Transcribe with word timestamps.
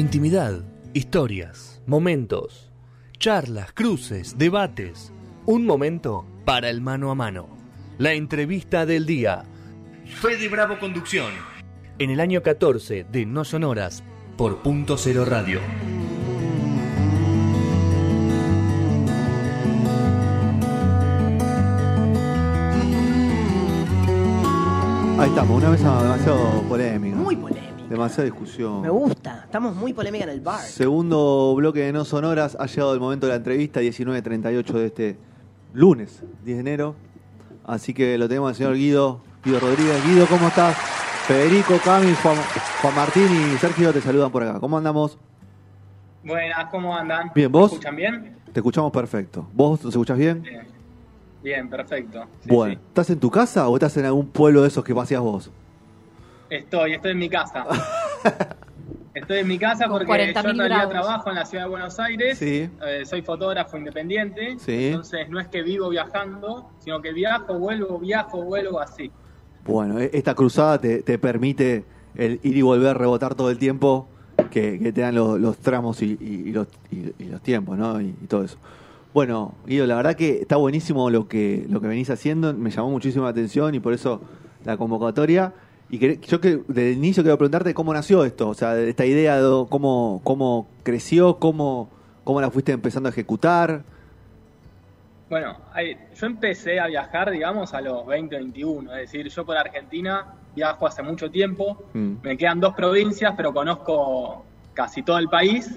Intimidad, 0.00 0.62
historias, 0.94 1.82
momentos, 1.86 2.72
charlas, 3.18 3.70
cruces, 3.74 4.38
debates. 4.38 5.12
Un 5.44 5.66
momento 5.66 6.24
para 6.46 6.70
el 6.70 6.80
mano 6.80 7.10
a 7.10 7.14
mano. 7.14 7.50
La 7.98 8.14
entrevista 8.14 8.86
del 8.86 9.04
día. 9.04 9.44
Fede 10.06 10.48
Bravo 10.48 10.78
Conducción. 10.78 11.30
En 11.98 12.08
el 12.08 12.18
año 12.20 12.42
14 12.42 13.04
de 13.12 13.26
No 13.26 13.44
Sonoras 13.44 14.02
por 14.38 14.62
Punto 14.62 14.96
Cero 14.96 15.26
Radio. 15.26 15.60
Ahí 25.18 25.28
estamos, 25.28 25.58
una 25.58 25.70
mesa 25.72 26.02
demasiado 26.02 26.62
polémica. 26.62 27.16
Muy 27.16 27.36
polémica. 27.36 27.69
Demasiada 27.90 28.22
discusión. 28.22 28.82
Me 28.82 28.88
gusta. 28.88 29.42
Estamos 29.46 29.74
muy 29.74 29.92
polémica 29.92 30.22
en 30.22 30.30
el 30.30 30.40
bar. 30.40 30.60
Segundo 30.60 31.52
bloque 31.56 31.80
de 31.80 31.92
No 31.92 32.04
Sonoras. 32.04 32.56
Ha 32.60 32.66
llegado 32.66 32.94
el 32.94 33.00
momento 33.00 33.26
de 33.26 33.32
la 33.32 33.36
entrevista, 33.38 33.80
19.38 33.80 34.72
de 34.74 34.86
este 34.86 35.18
lunes, 35.72 36.22
10 36.44 36.56
de 36.56 36.60
enero. 36.60 36.94
Así 37.66 37.92
que 37.92 38.16
lo 38.16 38.28
tenemos 38.28 38.50
al 38.50 38.54
señor 38.54 38.74
Guido, 38.76 39.20
Guido 39.44 39.58
Rodríguez. 39.58 40.04
Guido, 40.06 40.26
¿cómo 40.28 40.46
estás? 40.46 40.76
Federico, 41.26 41.74
Cami, 41.84 42.14
Juan, 42.22 42.36
Juan 42.80 42.94
Martín 42.94 43.26
y 43.26 43.58
Sergio 43.58 43.92
te 43.92 44.00
saludan 44.00 44.30
por 44.30 44.44
acá. 44.44 44.60
¿Cómo 44.60 44.78
andamos? 44.78 45.18
Buenas, 46.22 46.70
¿cómo 46.70 46.96
andan? 46.96 47.32
Bien, 47.34 47.50
¿vos? 47.50 47.72
¿Me 47.72 47.74
escuchan 47.74 47.96
bien? 47.96 48.36
Te 48.52 48.60
escuchamos 48.60 48.92
perfecto. 48.92 49.48
¿Vos 49.52 49.84
nos 49.84 49.92
escuchás 49.92 50.16
bien? 50.16 50.42
Bien, 50.42 50.66
Bien, 51.42 51.68
perfecto. 51.68 52.24
Sí, 52.44 52.48
bueno, 52.48 52.74
sí. 52.74 52.80
¿estás 52.86 53.10
en 53.10 53.18
tu 53.18 53.30
casa 53.32 53.66
o 53.68 53.74
estás 53.74 53.96
en 53.96 54.04
algún 54.04 54.28
pueblo 54.28 54.62
de 54.62 54.68
esos 54.68 54.84
que 54.84 54.94
paseas 54.94 55.22
vos? 55.22 55.50
Estoy, 56.50 56.92
estoy 56.94 57.12
en 57.12 57.18
mi 57.18 57.28
casa. 57.28 57.64
estoy 59.14 59.38
en 59.38 59.48
mi 59.48 59.58
casa 59.58 59.86
Con 59.88 59.98
porque 59.98 60.06
yo 60.06 60.12
40.000 60.12 60.50
en 60.50 60.58
realidad 60.58 60.68
grados. 60.68 60.90
trabajo 60.90 61.28
en 61.30 61.34
la 61.36 61.46
ciudad 61.46 61.64
de 61.64 61.70
Buenos 61.70 61.98
Aires. 62.00 62.38
Sí. 62.38 62.68
Eh, 62.86 63.02
soy 63.04 63.22
fotógrafo 63.22 63.76
independiente. 63.78 64.56
Sí. 64.58 64.86
Entonces 64.88 65.28
no 65.28 65.40
es 65.40 65.48
que 65.48 65.62
vivo 65.62 65.88
viajando, 65.88 66.70
sino 66.80 67.00
que 67.00 67.12
viajo, 67.12 67.54
vuelvo, 67.58 67.98
viajo, 67.98 68.42
vuelvo 68.42 68.80
así. 68.80 69.10
Bueno, 69.64 69.98
e- 70.00 70.10
esta 70.12 70.34
cruzada 70.34 70.80
te, 70.80 71.02
te 71.02 71.18
permite 71.18 71.84
el 72.16 72.40
ir 72.42 72.56
y 72.56 72.62
volver, 72.62 72.98
rebotar 72.98 73.34
todo 73.34 73.50
el 73.50 73.58
tiempo 73.58 74.08
que, 74.50 74.78
que 74.78 74.92
te 74.92 75.02
dan 75.02 75.14
los, 75.14 75.38
los 75.38 75.58
tramos 75.58 76.02
y, 76.02 76.16
y- 76.20 76.48
y 76.48 76.52
los, 76.52 76.66
y- 76.90 77.12
y 77.22 77.26
los 77.28 77.40
tiempos, 77.42 77.78
¿no? 77.78 78.00
Y, 78.00 78.06
y 78.22 78.26
todo 78.26 78.42
eso. 78.44 78.56
Bueno, 79.12 79.54
Guido, 79.66 79.86
la 79.86 79.96
verdad 79.96 80.14
que 80.14 80.40
está 80.40 80.56
buenísimo 80.56 81.10
lo 81.10 81.26
que, 81.28 81.66
lo 81.68 81.80
que 81.80 81.88
venís 81.88 82.10
haciendo, 82.10 82.52
me 82.54 82.70
llamó 82.70 82.90
muchísima 82.90 83.28
atención 83.28 83.74
y 83.74 83.80
por 83.80 83.92
eso 83.92 84.20
la 84.64 84.76
convocatoria. 84.76 85.52
Y 85.90 85.98
que, 85.98 86.18
yo 86.18 86.40
que 86.40 86.60
desde 86.68 86.90
el 86.92 86.96
inicio 86.98 87.22
quiero 87.22 87.36
preguntarte 87.36 87.74
cómo 87.74 87.92
nació 87.92 88.24
esto, 88.24 88.48
o 88.48 88.54
sea, 88.54 88.78
esta 88.78 89.04
idea, 89.04 89.36
de 89.42 89.66
cómo, 89.68 90.20
cómo 90.22 90.68
creció, 90.84 91.38
cómo, 91.38 91.88
cómo 92.24 92.40
la 92.40 92.50
fuiste 92.50 92.72
empezando 92.72 93.08
a 93.08 93.12
ejecutar. 93.12 93.82
Bueno, 95.28 95.56
yo 96.16 96.26
empecé 96.26 96.80
a 96.80 96.86
viajar, 96.88 97.30
digamos, 97.30 97.72
a 97.74 97.80
los 97.80 98.04
20, 98.06 98.36
21. 98.36 98.92
Es 98.94 99.00
decir, 99.12 99.28
yo 99.28 99.44
por 99.44 99.56
Argentina 99.56 100.26
viajo 100.56 100.86
hace 100.86 101.02
mucho 101.02 101.30
tiempo. 101.30 101.84
Mm. 101.92 102.14
Me 102.22 102.36
quedan 102.36 102.58
dos 102.60 102.74
provincias, 102.74 103.34
pero 103.36 103.52
conozco 103.52 104.44
casi 104.74 105.02
todo 105.02 105.18
el 105.18 105.28
país. 105.28 105.76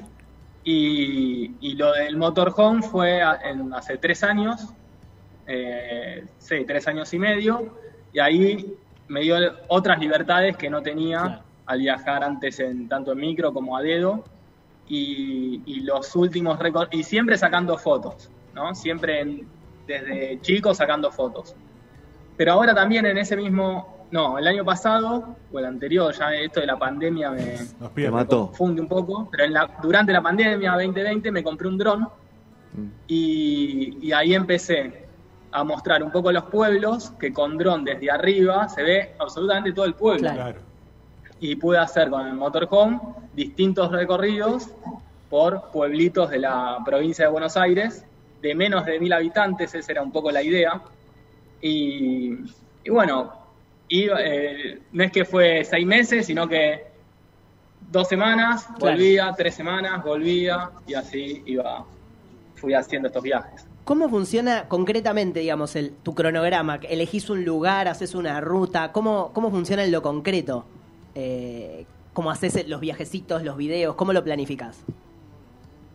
Y, 0.64 1.52
y 1.60 1.74
lo 1.76 1.92
del 1.92 2.18
motorhome 2.18 2.82
fue 2.84 3.22
a- 3.22 3.40
en- 3.44 3.74
hace 3.74 3.98
tres 3.98 4.24
años, 4.24 4.70
eh, 5.46 6.24
sí, 6.40 6.64
tres 6.66 6.88
años 6.88 7.14
y 7.14 7.20
medio, 7.20 7.78
y 8.14 8.20
ahí 8.20 8.74
me 9.14 9.22
dio 9.22 9.36
otras 9.68 10.00
libertades 10.00 10.58
que 10.58 10.70
no 10.70 10.82
tenía 10.82 11.20
Claro. 11.22 11.42
al 11.68 11.80
viajar 11.80 12.24
antes 12.24 12.60
en 12.60 12.90
tanto 12.90 13.12
en 13.14 13.20
micro 13.20 13.54
como 13.54 13.78
a 13.78 13.82
dedo. 13.82 14.24
Y, 14.88 15.62
y 15.66 15.80
los 15.82 16.14
últimos 16.16 16.60
récords, 16.60 16.90
y 16.92 17.04
siempre 17.04 17.38
sacando 17.38 17.78
fotos, 17.78 18.30
¿no? 18.54 18.76
Siempre 18.76 19.22
en- 19.22 19.48
desde 19.88 20.40
chico 20.42 20.74
sacando 20.74 21.10
fotos. 21.10 21.56
Pero 22.36 22.52
ahora 22.54 22.74
también 22.76 23.06
en 23.06 23.18
ese 23.18 23.38
mismo, 23.38 24.08
no, 24.12 24.38
el 24.38 24.46
año 24.46 24.66
pasado, 24.66 25.36
o 25.54 25.60
el 25.60 25.66
anterior, 25.66 26.14
ya 26.14 26.34
esto 26.36 26.60
de 26.60 26.66
la 26.68 26.78
pandemia 26.78 27.32
me, 27.32 27.58
pierde. 27.96 28.12
mató. 28.12 28.48
confunde 28.48 28.82
un 28.82 28.88
poco, 28.90 29.30
pero 29.32 29.46
en 29.46 29.54
la, 29.54 29.70
durante 29.82 30.12
la 30.12 30.22
pandemia 30.22 30.74
2020 30.74 31.32
me 31.32 31.44
compré 31.44 31.68
un 31.70 31.78
dron 31.78 32.08
Mm. 32.76 32.88
y, 33.08 34.08
y 34.08 34.12
ahí 34.14 34.34
empecé 34.34 35.03
a 35.54 35.64
mostrar 35.64 36.02
un 36.04 36.12
poco 36.12 36.32
los 36.32 36.46
pueblos, 36.46 37.12
que 37.20 37.32
con 37.32 37.58
dron 37.58 37.84
desde 37.86 38.10
arriba 38.10 38.68
se 38.68 38.84
ve 38.84 39.14
absolutamente 39.20 39.72
todo 39.74 39.86
el 39.86 39.94
pueblo. 39.94 40.30
Claro. 40.32 40.60
Y 41.40 41.56
pude 41.56 41.78
hacer 41.78 42.10
con 42.10 42.26
el 42.28 42.34
motorhome 42.34 43.00
distintos 43.34 43.92
recorridos 43.92 44.70
por 45.30 45.72
pueblitos 45.72 46.30
de 46.30 46.40
la 46.40 46.78
provincia 46.86 47.26
de 47.26 47.32
Buenos 47.32 47.58
Aires, 47.58 48.06
de 48.42 48.56
menos 48.56 48.86
de 48.86 49.00
mil 49.00 49.14
habitantes, 49.14 49.74
esa 49.74 49.92
era 49.92 50.02
un 50.02 50.12
poco 50.12 50.32
la 50.32 50.42
idea. 50.42 50.82
Y, 51.62 52.34
y 52.84 52.90
bueno, 52.90 53.34
eh, 53.90 54.80
no 54.92 55.04
es 55.04 55.12
que 55.12 55.26
fue 55.26 55.64
seis 55.64 55.86
meses, 55.86 56.26
sino 56.26 56.48
que 56.48 56.86
dos 57.92 58.08
semanas, 58.08 58.66
Claro. 58.66 58.96
volvía, 58.96 59.34
tres 59.38 59.56
semanas, 59.56 60.04
volvía, 60.04 60.70
y 60.88 60.94
así 60.94 61.44
iba, 61.46 61.86
fui 62.56 62.74
haciendo 62.74 63.08
estos 63.08 63.22
viajes. 63.24 63.66
¿Cómo 63.84 64.08
funciona 64.08 64.70
concretamente, 64.70 65.42
digamos, 65.42 65.78
tu 66.04 66.16
cronograma? 66.16 66.80
¿Elegís 66.88 67.30
un 67.30 67.44
lugar, 67.44 67.90
haces 67.90 68.16
una 68.16 68.40
ruta? 68.40 68.94
¿Cómo, 68.94 69.32
cómo 69.34 69.52
funciona 69.52 69.84
en 69.84 69.92
lo 69.92 70.02
concreto? 70.02 70.64
Eh, 71.16 71.86
¿Cómo 72.14 72.32
haces 72.32 72.66
los 72.70 72.80
viajecitos, 72.80 73.44
los 73.44 73.58
videos? 73.58 73.96
¿Cómo 73.96 74.14
lo 74.14 74.24
planificás? 74.24 74.80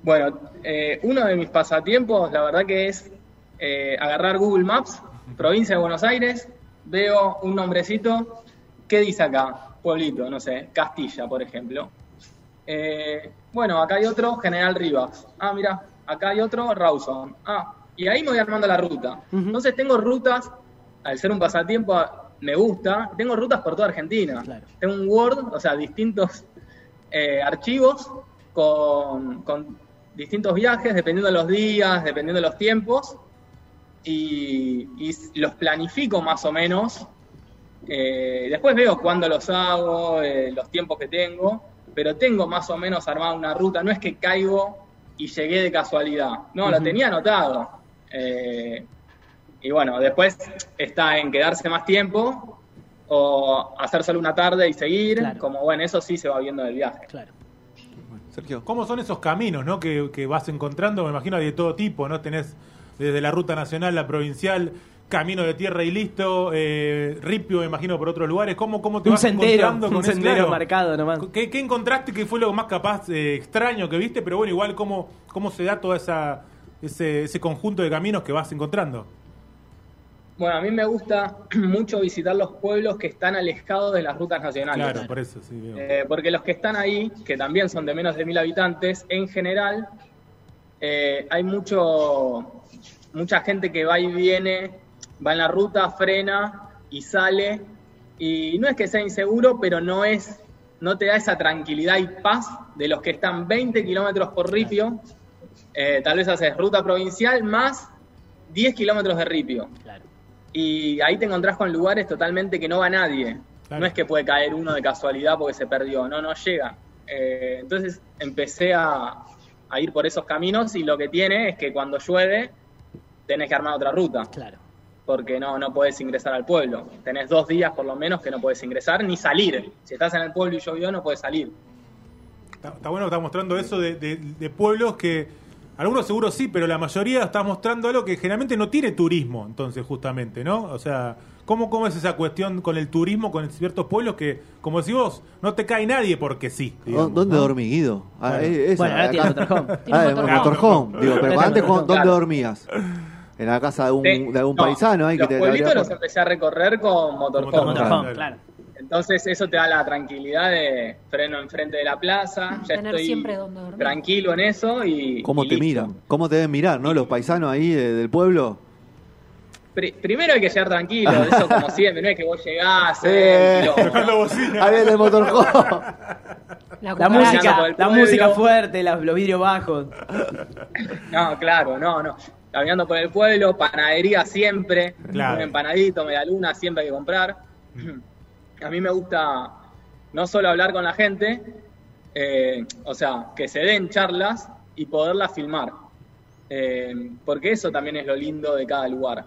Bueno, 0.03 0.38
eh, 0.62 1.00
uno 1.03 1.25
de 1.25 1.34
mis 1.34 1.49
pasatiempos, 1.49 2.31
la 2.31 2.43
verdad 2.43 2.66
que 2.66 2.88
es 2.88 3.10
eh, 3.59 3.97
agarrar 3.99 4.37
Google 4.37 4.65
Maps, 4.65 5.00
provincia 5.38 5.76
de 5.76 5.81
Buenos 5.81 6.05
Aires, 6.05 6.47
veo 6.84 7.38
un 7.43 7.55
nombrecito, 7.55 8.43
¿qué 8.87 9.00
dice 9.00 9.22
acá? 9.22 9.76
Pueblito, 9.82 10.28
no 10.28 10.41
sé, 10.41 10.69
Castilla, 10.75 11.26
por 11.26 11.41
ejemplo. 11.41 11.88
Bueno, 13.50 13.81
acá 13.81 13.94
hay 13.94 14.05
otro, 14.05 14.37
General 14.37 14.75
Rivas. 14.75 15.26
Ah, 15.38 15.55
mira, 15.55 15.82
acá 16.08 16.30
hay 16.30 16.41
otro, 16.41 16.74
Rawson. 16.74 17.36
Ah, 17.44 17.74
y 17.96 18.08
ahí 18.08 18.22
me 18.22 18.30
voy 18.30 18.38
armando 18.38 18.66
la 18.66 18.76
ruta. 18.76 19.20
Entonces 19.32 19.74
tengo 19.76 19.96
rutas, 19.96 20.50
al 21.04 21.19
ser 21.19 21.30
un 21.30 21.38
pasatiempo, 21.38 22.00
me 22.41 22.54
gusta, 22.54 23.10
tengo 23.16 23.36
rutas 23.36 23.60
por 23.60 23.76
toda 23.76 23.88
Argentina. 23.88 24.42
Claro. 24.42 24.66
Tengo 24.78 24.94
un 24.94 25.08
Word, 25.08 25.52
o 25.52 25.60
sea, 25.60 25.76
distintos 25.76 26.44
eh, 27.10 27.42
archivos 27.42 28.10
con, 28.52 29.42
con 29.42 29.78
distintos 30.14 30.54
viajes, 30.54 30.94
dependiendo 30.94 31.26
de 31.26 31.32
los 31.32 31.46
días, 31.48 32.04
dependiendo 32.04 32.40
de 32.40 32.48
los 32.48 32.56
tiempos, 32.56 33.16
y, 34.04 34.88
y 34.98 35.40
los 35.40 35.54
planifico 35.54 36.22
más 36.22 36.44
o 36.44 36.52
menos. 36.52 37.06
Eh, 37.86 38.48
después 38.50 38.75
veo 38.75 38.98
cuándo 38.98 39.28
los 39.28 39.48
hago, 39.50 40.22
eh, 40.22 40.52
los 40.52 40.70
tiempos 40.70 40.98
que 40.98 41.08
tengo, 41.08 41.62
pero 41.94 42.16
tengo 42.16 42.46
más 42.46 42.70
o 42.70 42.76
menos 42.76 43.08
armada 43.08 43.32
una 43.32 43.54
ruta. 43.54 43.82
No 43.82 43.90
es 43.90 43.98
que 43.98 44.16
caigo 44.16 44.88
y 45.19 45.27
llegué 45.27 45.62
de 45.62 45.73
casualidad. 45.73 46.31
No, 46.55 46.71
lo 46.71 46.77
Ujú. 46.77 46.84
tenía 46.84 47.09
anotado. 47.09 47.69
Eh, 48.11 48.87
y 49.61 49.71
bueno, 49.71 49.99
después 49.99 50.39
está 50.79 51.19
en 51.19 51.31
quedarse 51.33 51.69
más 51.69 51.84
tiempo 51.84 52.61
o 53.09 53.75
hacer 53.79 54.05
solo 54.05 54.19
una 54.19 54.34
tarde 54.34 54.69
y 54.69 54.73
seguir. 54.73 55.19
Claro. 55.19 55.39
Como 55.39 55.61
bueno, 55.62 55.83
eso 55.83 56.01
sí 56.01 56.17
se 56.17 56.29
va 56.29 56.39
viendo 56.41 56.62
del 56.62 56.75
viaje. 56.75 57.06
Claro. 57.09 57.33
Sergio. 58.31 58.65
¿Cómo 58.65 58.87
son 58.87 59.01
esos 59.01 59.19
caminos 59.19 59.65
¿no? 59.65 59.81
que, 59.81 60.11
que 60.12 60.27
vas 60.27 60.49
encontrando? 60.49 61.03
Me 61.05 61.11
imagino 61.11 61.39
de 61.39 61.50
todo 61.53 61.75
tipo, 61.75 62.09
¿no? 62.09 62.21
Tenés 62.21 62.55
desde 62.99 63.21
la 63.21 63.31
ruta 63.33 63.55
nacional, 63.56 63.95
la 63.95 64.06
provincial, 64.06 64.73
camino 65.08 65.42
de 65.42 65.54
tierra 65.54 65.82
y 65.84 65.91
listo, 65.91 66.50
eh, 66.52 67.19
ripio, 67.22 67.60
me 67.60 67.66
imagino, 67.66 67.98
por 67.98 68.08
otros 68.08 68.28
lugares. 68.28 68.54
¿Cómo, 68.54 68.82
cómo 68.82 69.02
te 69.02 69.08
Un 69.08 69.14
vas 69.14 69.20
sendero, 69.22 69.52
encontrando 69.69 69.88
un 69.88 69.94
con 69.94 70.02
eso? 70.02 70.12
sendero 70.12 70.34
Claro. 70.34 70.50
marcado 70.50 70.96
nomás. 70.96 71.19
¿Qué, 71.32 71.49
qué 71.49 71.60
encontraste 71.60 72.12
que 72.12 72.26
fue 72.26 72.38
lo 72.38 72.52
más 72.52 72.66
capaz 72.66 73.08
eh, 73.08 73.34
extraño 73.34 73.88
que 73.88 73.96
viste? 73.96 74.20
Pero 74.22 74.37
bueno, 74.37 74.52
igual, 74.52 74.75
¿cómo, 74.75 75.08
cómo 75.28 75.50
se 75.50 75.64
da 75.64 75.81
todo 75.81 75.94
esa, 75.94 76.43
ese, 76.82 77.25
ese 77.25 77.40
conjunto 77.40 77.82
de 77.82 77.90
caminos 77.90 78.22
que 78.22 78.32
vas 78.32 78.52
encontrando? 78.52 79.06
Bueno, 80.37 80.56
a 80.56 80.60
mí 80.60 80.70
me 80.70 80.84
gusta 80.84 81.37
mucho 81.56 82.00
visitar 82.00 82.37
los 82.37 82.52
pueblos 82.52 82.96
que 82.99 83.06
están 83.08 83.34
alejados 83.34 83.94
de 83.94 84.02
las 84.02 84.16
rutas 84.19 84.43
nacionales. 84.43 84.93
Claro, 84.93 85.08
por 85.08 85.19
eso, 85.19 85.40
sí. 85.43 85.72
Eh, 85.76 86.04
porque 86.06 86.31
los 86.31 86.43
que 86.43 86.52
están 86.52 86.76
ahí, 86.76 87.11
que 87.25 87.37
también 87.37 87.69
son 87.69 87.87
de 87.87 87.94
menos 87.94 88.14
de 88.14 88.25
mil 88.25 88.37
habitantes, 88.38 89.04
en 89.08 89.26
general 89.28 89.88
eh, 90.81 91.26
hay 91.31 91.43
mucho 91.43 92.52
mucha 93.14 93.40
gente 93.40 93.72
que 93.72 93.84
va 93.84 93.99
y 93.99 94.06
viene, 94.06 94.70
va 95.25 95.32
en 95.32 95.38
la 95.38 95.49
ruta, 95.49 95.91
frena 95.91 96.70
y 96.91 97.03
sale. 97.03 97.61
Y 98.19 98.59
no 98.59 98.69
es 98.69 98.76
que 98.76 98.88
sea 98.88 99.00
inseguro, 99.00 99.59
pero 99.61 99.81
no 99.81 100.05
es, 100.05 100.41
no 100.81 100.99
te 100.99 101.06
da 101.06 101.17
esa 101.17 101.37
tranquilidad 101.37 101.99
y 101.99 102.06
paz 102.23 102.49
de 102.75 102.88
los 102.88 103.00
que 103.00 103.11
están 103.11 103.47
20 103.47 103.85
kilómetros 103.85 104.29
por 104.31 104.50
ripio. 104.50 105.00
Eh, 105.75 106.00
tal 106.03 106.17
vez 106.17 106.29
haces 106.29 106.56
ruta 106.56 106.82
provincial 106.82 107.43
más 107.44 107.88
10 108.53 108.75
kilómetros 108.75 109.17
de 109.17 109.25
ripio. 109.25 109.69
Claro. 109.82 110.05
Y 110.53 111.00
ahí 111.00 111.19
te 111.19 111.26
encontrás 111.26 111.56
con 111.56 111.73
lugares 111.73 112.06
totalmente 112.06 112.59
que 112.59 112.69
no 112.69 112.79
va 112.79 112.91
nadie. 112.91 113.38
Claro. 113.69 113.81
No 113.81 113.87
es 113.87 113.93
que 113.93 114.05
puede 114.05 114.25
caer 114.25 114.55
uno 114.55 114.73
de 114.73 114.82
casualidad 114.82 115.37
porque 115.38 115.55
se 115.55 115.67
perdió, 115.67 116.09
no, 116.09 116.23
no 116.23 116.32
llega. 116.35 116.76
Eh, 117.06 117.59
entonces 117.61 118.00
empecé 118.19 118.75
a, 118.75 119.25
a 119.69 119.81
ir 119.81 119.93
por 119.93 120.06
esos 120.06 120.25
caminos 120.25 120.75
y 120.75 120.82
lo 120.82 120.97
que 120.97 121.09
tiene 121.09 121.50
es 121.50 121.59
que 121.59 121.73
cuando 121.73 121.99
llueve 121.99 122.50
tenés 123.26 123.49
que 123.49 123.55
armar 123.55 123.75
otra 123.75 123.93
ruta. 123.93 124.25
Claro. 124.31 124.59
Porque 125.08 125.40
no, 125.40 125.58
no 125.58 125.72
puedes 125.72 125.99
ingresar 126.02 126.34
al 126.34 126.44
pueblo. 126.44 126.87
Tenés 127.02 127.31
dos 127.31 127.49
días 127.49 127.72
por 127.75 127.87
lo 127.87 127.96
menos 127.96 128.20
que 128.20 128.31
no 128.31 128.43
puedes 128.43 128.62
ingresar 128.62 129.02
ni 129.02 129.16
salir. 129.16 129.72
Si 129.84 129.94
estás 129.94 130.12
en 130.12 130.20
el 130.20 130.32
pueblo 130.32 130.58
y 130.58 130.60
llovió, 130.60 130.93
no 130.93 131.02
puedes 131.02 131.20
salir. 131.20 131.50
Está, 132.52 132.69
está 132.69 132.90
bueno 132.90 133.06
que 133.06 133.14
está 133.14 133.19
mostrando 133.19 133.58
eso 133.58 133.78
de, 133.81 133.94
de- 133.94 134.16
de 134.19 134.50
pueblos 134.50 134.96
que 134.96 135.26
algunos 135.78 136.06
seguro 136.06 136.31
sí, 136.31 136.46
pero 136.49 136.66
la 136.66 136.76
mayoría 136.76 137.22
está 137.25 137.43
mostrando 137.43 137.88
algo 137.88 138.05
que 138.05 138.16
generalmente 138.19 138.55
no 138.58 138.69
tiene 138.69 138.93
turismo, 138.93 139.46
entonces 139.46 139.87
justamente, 139.87 140.44
¿no? 140.44 140.64
O 140.64 140.78
sea, 140.78 141.16
¿cómo, 141.46 141.70
cómo 141.70 141.87
es 141.87 141.96
esa 141.96 142.12
cuestión 142.14 142.61
con 142.61 142.76
el 142.76 142.88
turismo, 142.88 143.31
con 143.32 143.49
ciertos 143.49 143.87
pueblos 143.87 144.14
que, 144.16 144.43
como 144.61 144.81
decís 144.82 144.93
vos, 144.94 145.22
no 145.40 145.54
te 145.54 145.64
cae 145.64 145.87
nadie 145.87 146.19
porque 146.19 146.50
sí? 146.50 146.75
digamos, 146.84 147.14
¿Dónde 147.14 147.34
¿no? 147.34 147.40
dormí, 147.40 147.64
Guido? 147.70 148.02
Ah, 148.20 148.32
Bueno. 148.40 148.44
esa, 148.56 148.76
Bueno, 148.82 148.94
ahora 148.94 149.11
tiene 149.11 149.26
acá- 149.26 149.40
motorhome. 149.40 149.78
Ah, 149.90 150.37
motorhome. 150.37 151.00
Digo, 151.00 151.14
pero 151.22 151.40
antes, 151.40 151.66
¿dónde 151.66 151.94
Claro. 151.94 152.11
dormías? 152.11 152.69
¿En 153.38 153.46
la 153.46 153.61
casa 153.61 153.87
de, 153.87 153.93
un, 153.93 154.02
Sí, 154.02 154.25
de 154.32 154.38
algún 154.38 154.56
no, 154.56 154.64
paisano 154.64 155.06
ahí 155.06 155.17
que 155.17 155.20
los 155.23 155.29
te 155.29 155.35
te 155.37 155.38
pueblitos 155.40 155.75
los 155.75 155.90
empecé 155.90 156.20
a 156.20 156.25
recorrer 156.25 156.81
con 156.81 157.19
motorhome. 157.19 157.56
Con 157.56 157.67
Motorhome, 157.69 158.12
claro. 158.12 158.37
Entonces 158.76 159.26
eso 159.26 159.46
te 159.49 159.56
da 159.56 159.67
la 159.69 159.85
tranquilidad 159.85 160.50
de 160.50 160.96
freno 161.11 161.38
enfrente 161.40 161.76
de 161.76 161.85
la 161.85 161.99
plaza, 161.99 162.58
ya 162.62 162.76
Tener 162.76 162.94
estoy 162.94 163.06
siempre 163.06 163.37
donde 163.37 163.61
dormir. 163.61 163.79
tranquilo 163.79 164.32
en 164.32 164.40
eso 164.40 164.85
y 164.85 165.20
¿Cómo 165.23 165.44
y 165.44 165.49
te 165.49 165.55
listo. 165.56 165.64
miran? 165.82 166.00
¿Cómo 166.06 166.29
te 166.29 166.37
deben 166.37 166.50
mirar, 166.50 166.81
no? 166.81 166.94
Los 166.94 167.06
paisanos 167.06 167.50
ahí 167.50 167.70
de- 167.70 167.93
del 167.94 168.08
pueblo. 168.11 168.58
Pri- 169.75 169.93
primero 169.93 170.32
hay 170.32 170.40
que 170.40 170.49
llegar 170.49 170.69
tranquilo, 170.69 171.11
eso 171.31 171.49
como 171.49 171.70
siempre, 171.70 172.02
no 172.02 172.08
es 172.08 172.17
que 172.17 172.25
vos 172.25 172.43
llegás, 172.44 173.05
Eh. 173.05 173.08
eh, 173.11 173.61
quilombo, 173.61 173.82
¿no? 173.82 173.87
Tocando 173.93 174.17
bocina. 174.17 174.64
Ahí 174.64 174.75
viene 174.75 174.90
el 174.93 174.99
motorhome. 174.99 175.49
La, 176.81 176.94
La 176.94 177.08
música, 177.08 177.56
la 177.76 177.88
música 177.88 178.29
fuerte, 178.31 178.82
los 178.85 179.14
vidrios 179.14 179.40
bajos. 179.40 179.87
No, 181.11 181.38
claro, 181.38 181.79
no, 181.79 182.02
no. 182.02 182.17
Caminando 182.50 182.87
por 182.87 182.97
el 182.97 183.11
pueblo, 183.11 183.56
panadería 183.56 184.25
siempre, 184.25 184.95
Claro. 185.12 185.37
un 185.37 185.43
empanadito, 185.43 186.05
media 186.05 186.25
luna, 186.25 186.55
siempre 186.55 186.83
hay 186.83 186.89
que 186.89 186.95
comprar. 186.95 187.37
A 188.61 188.71
mí 188.71 188.81
me 188.81 188.91
gusta 188.91 189.53
no 190.12 190.27
solo 190.27 190.49
hablar 190.49 190.73
con 190.73 190.83
la 190.83 190.93
gente, 190.95 191.43
eh, 192.15 192.65
o 192.85 192.95
sea, 192.95 193.29
que 193.37 193.47
se 193.47 193.61
den 193.61 193.89
charlas 193.89 194.49
y 194.75 194.87
poderlas 194.87 195.35
filmar. 195.35 195.73
Eh, 196.50 196.93
porque 197.25 197.53
eso 197.53 197.71
también 197.71 197.97
es 197.97 198.06
lo 198.06 198.17
lindo 198.17 198.56
de 198.56 198.67
cada 198.67 198.89
lugar. 198.89 199.27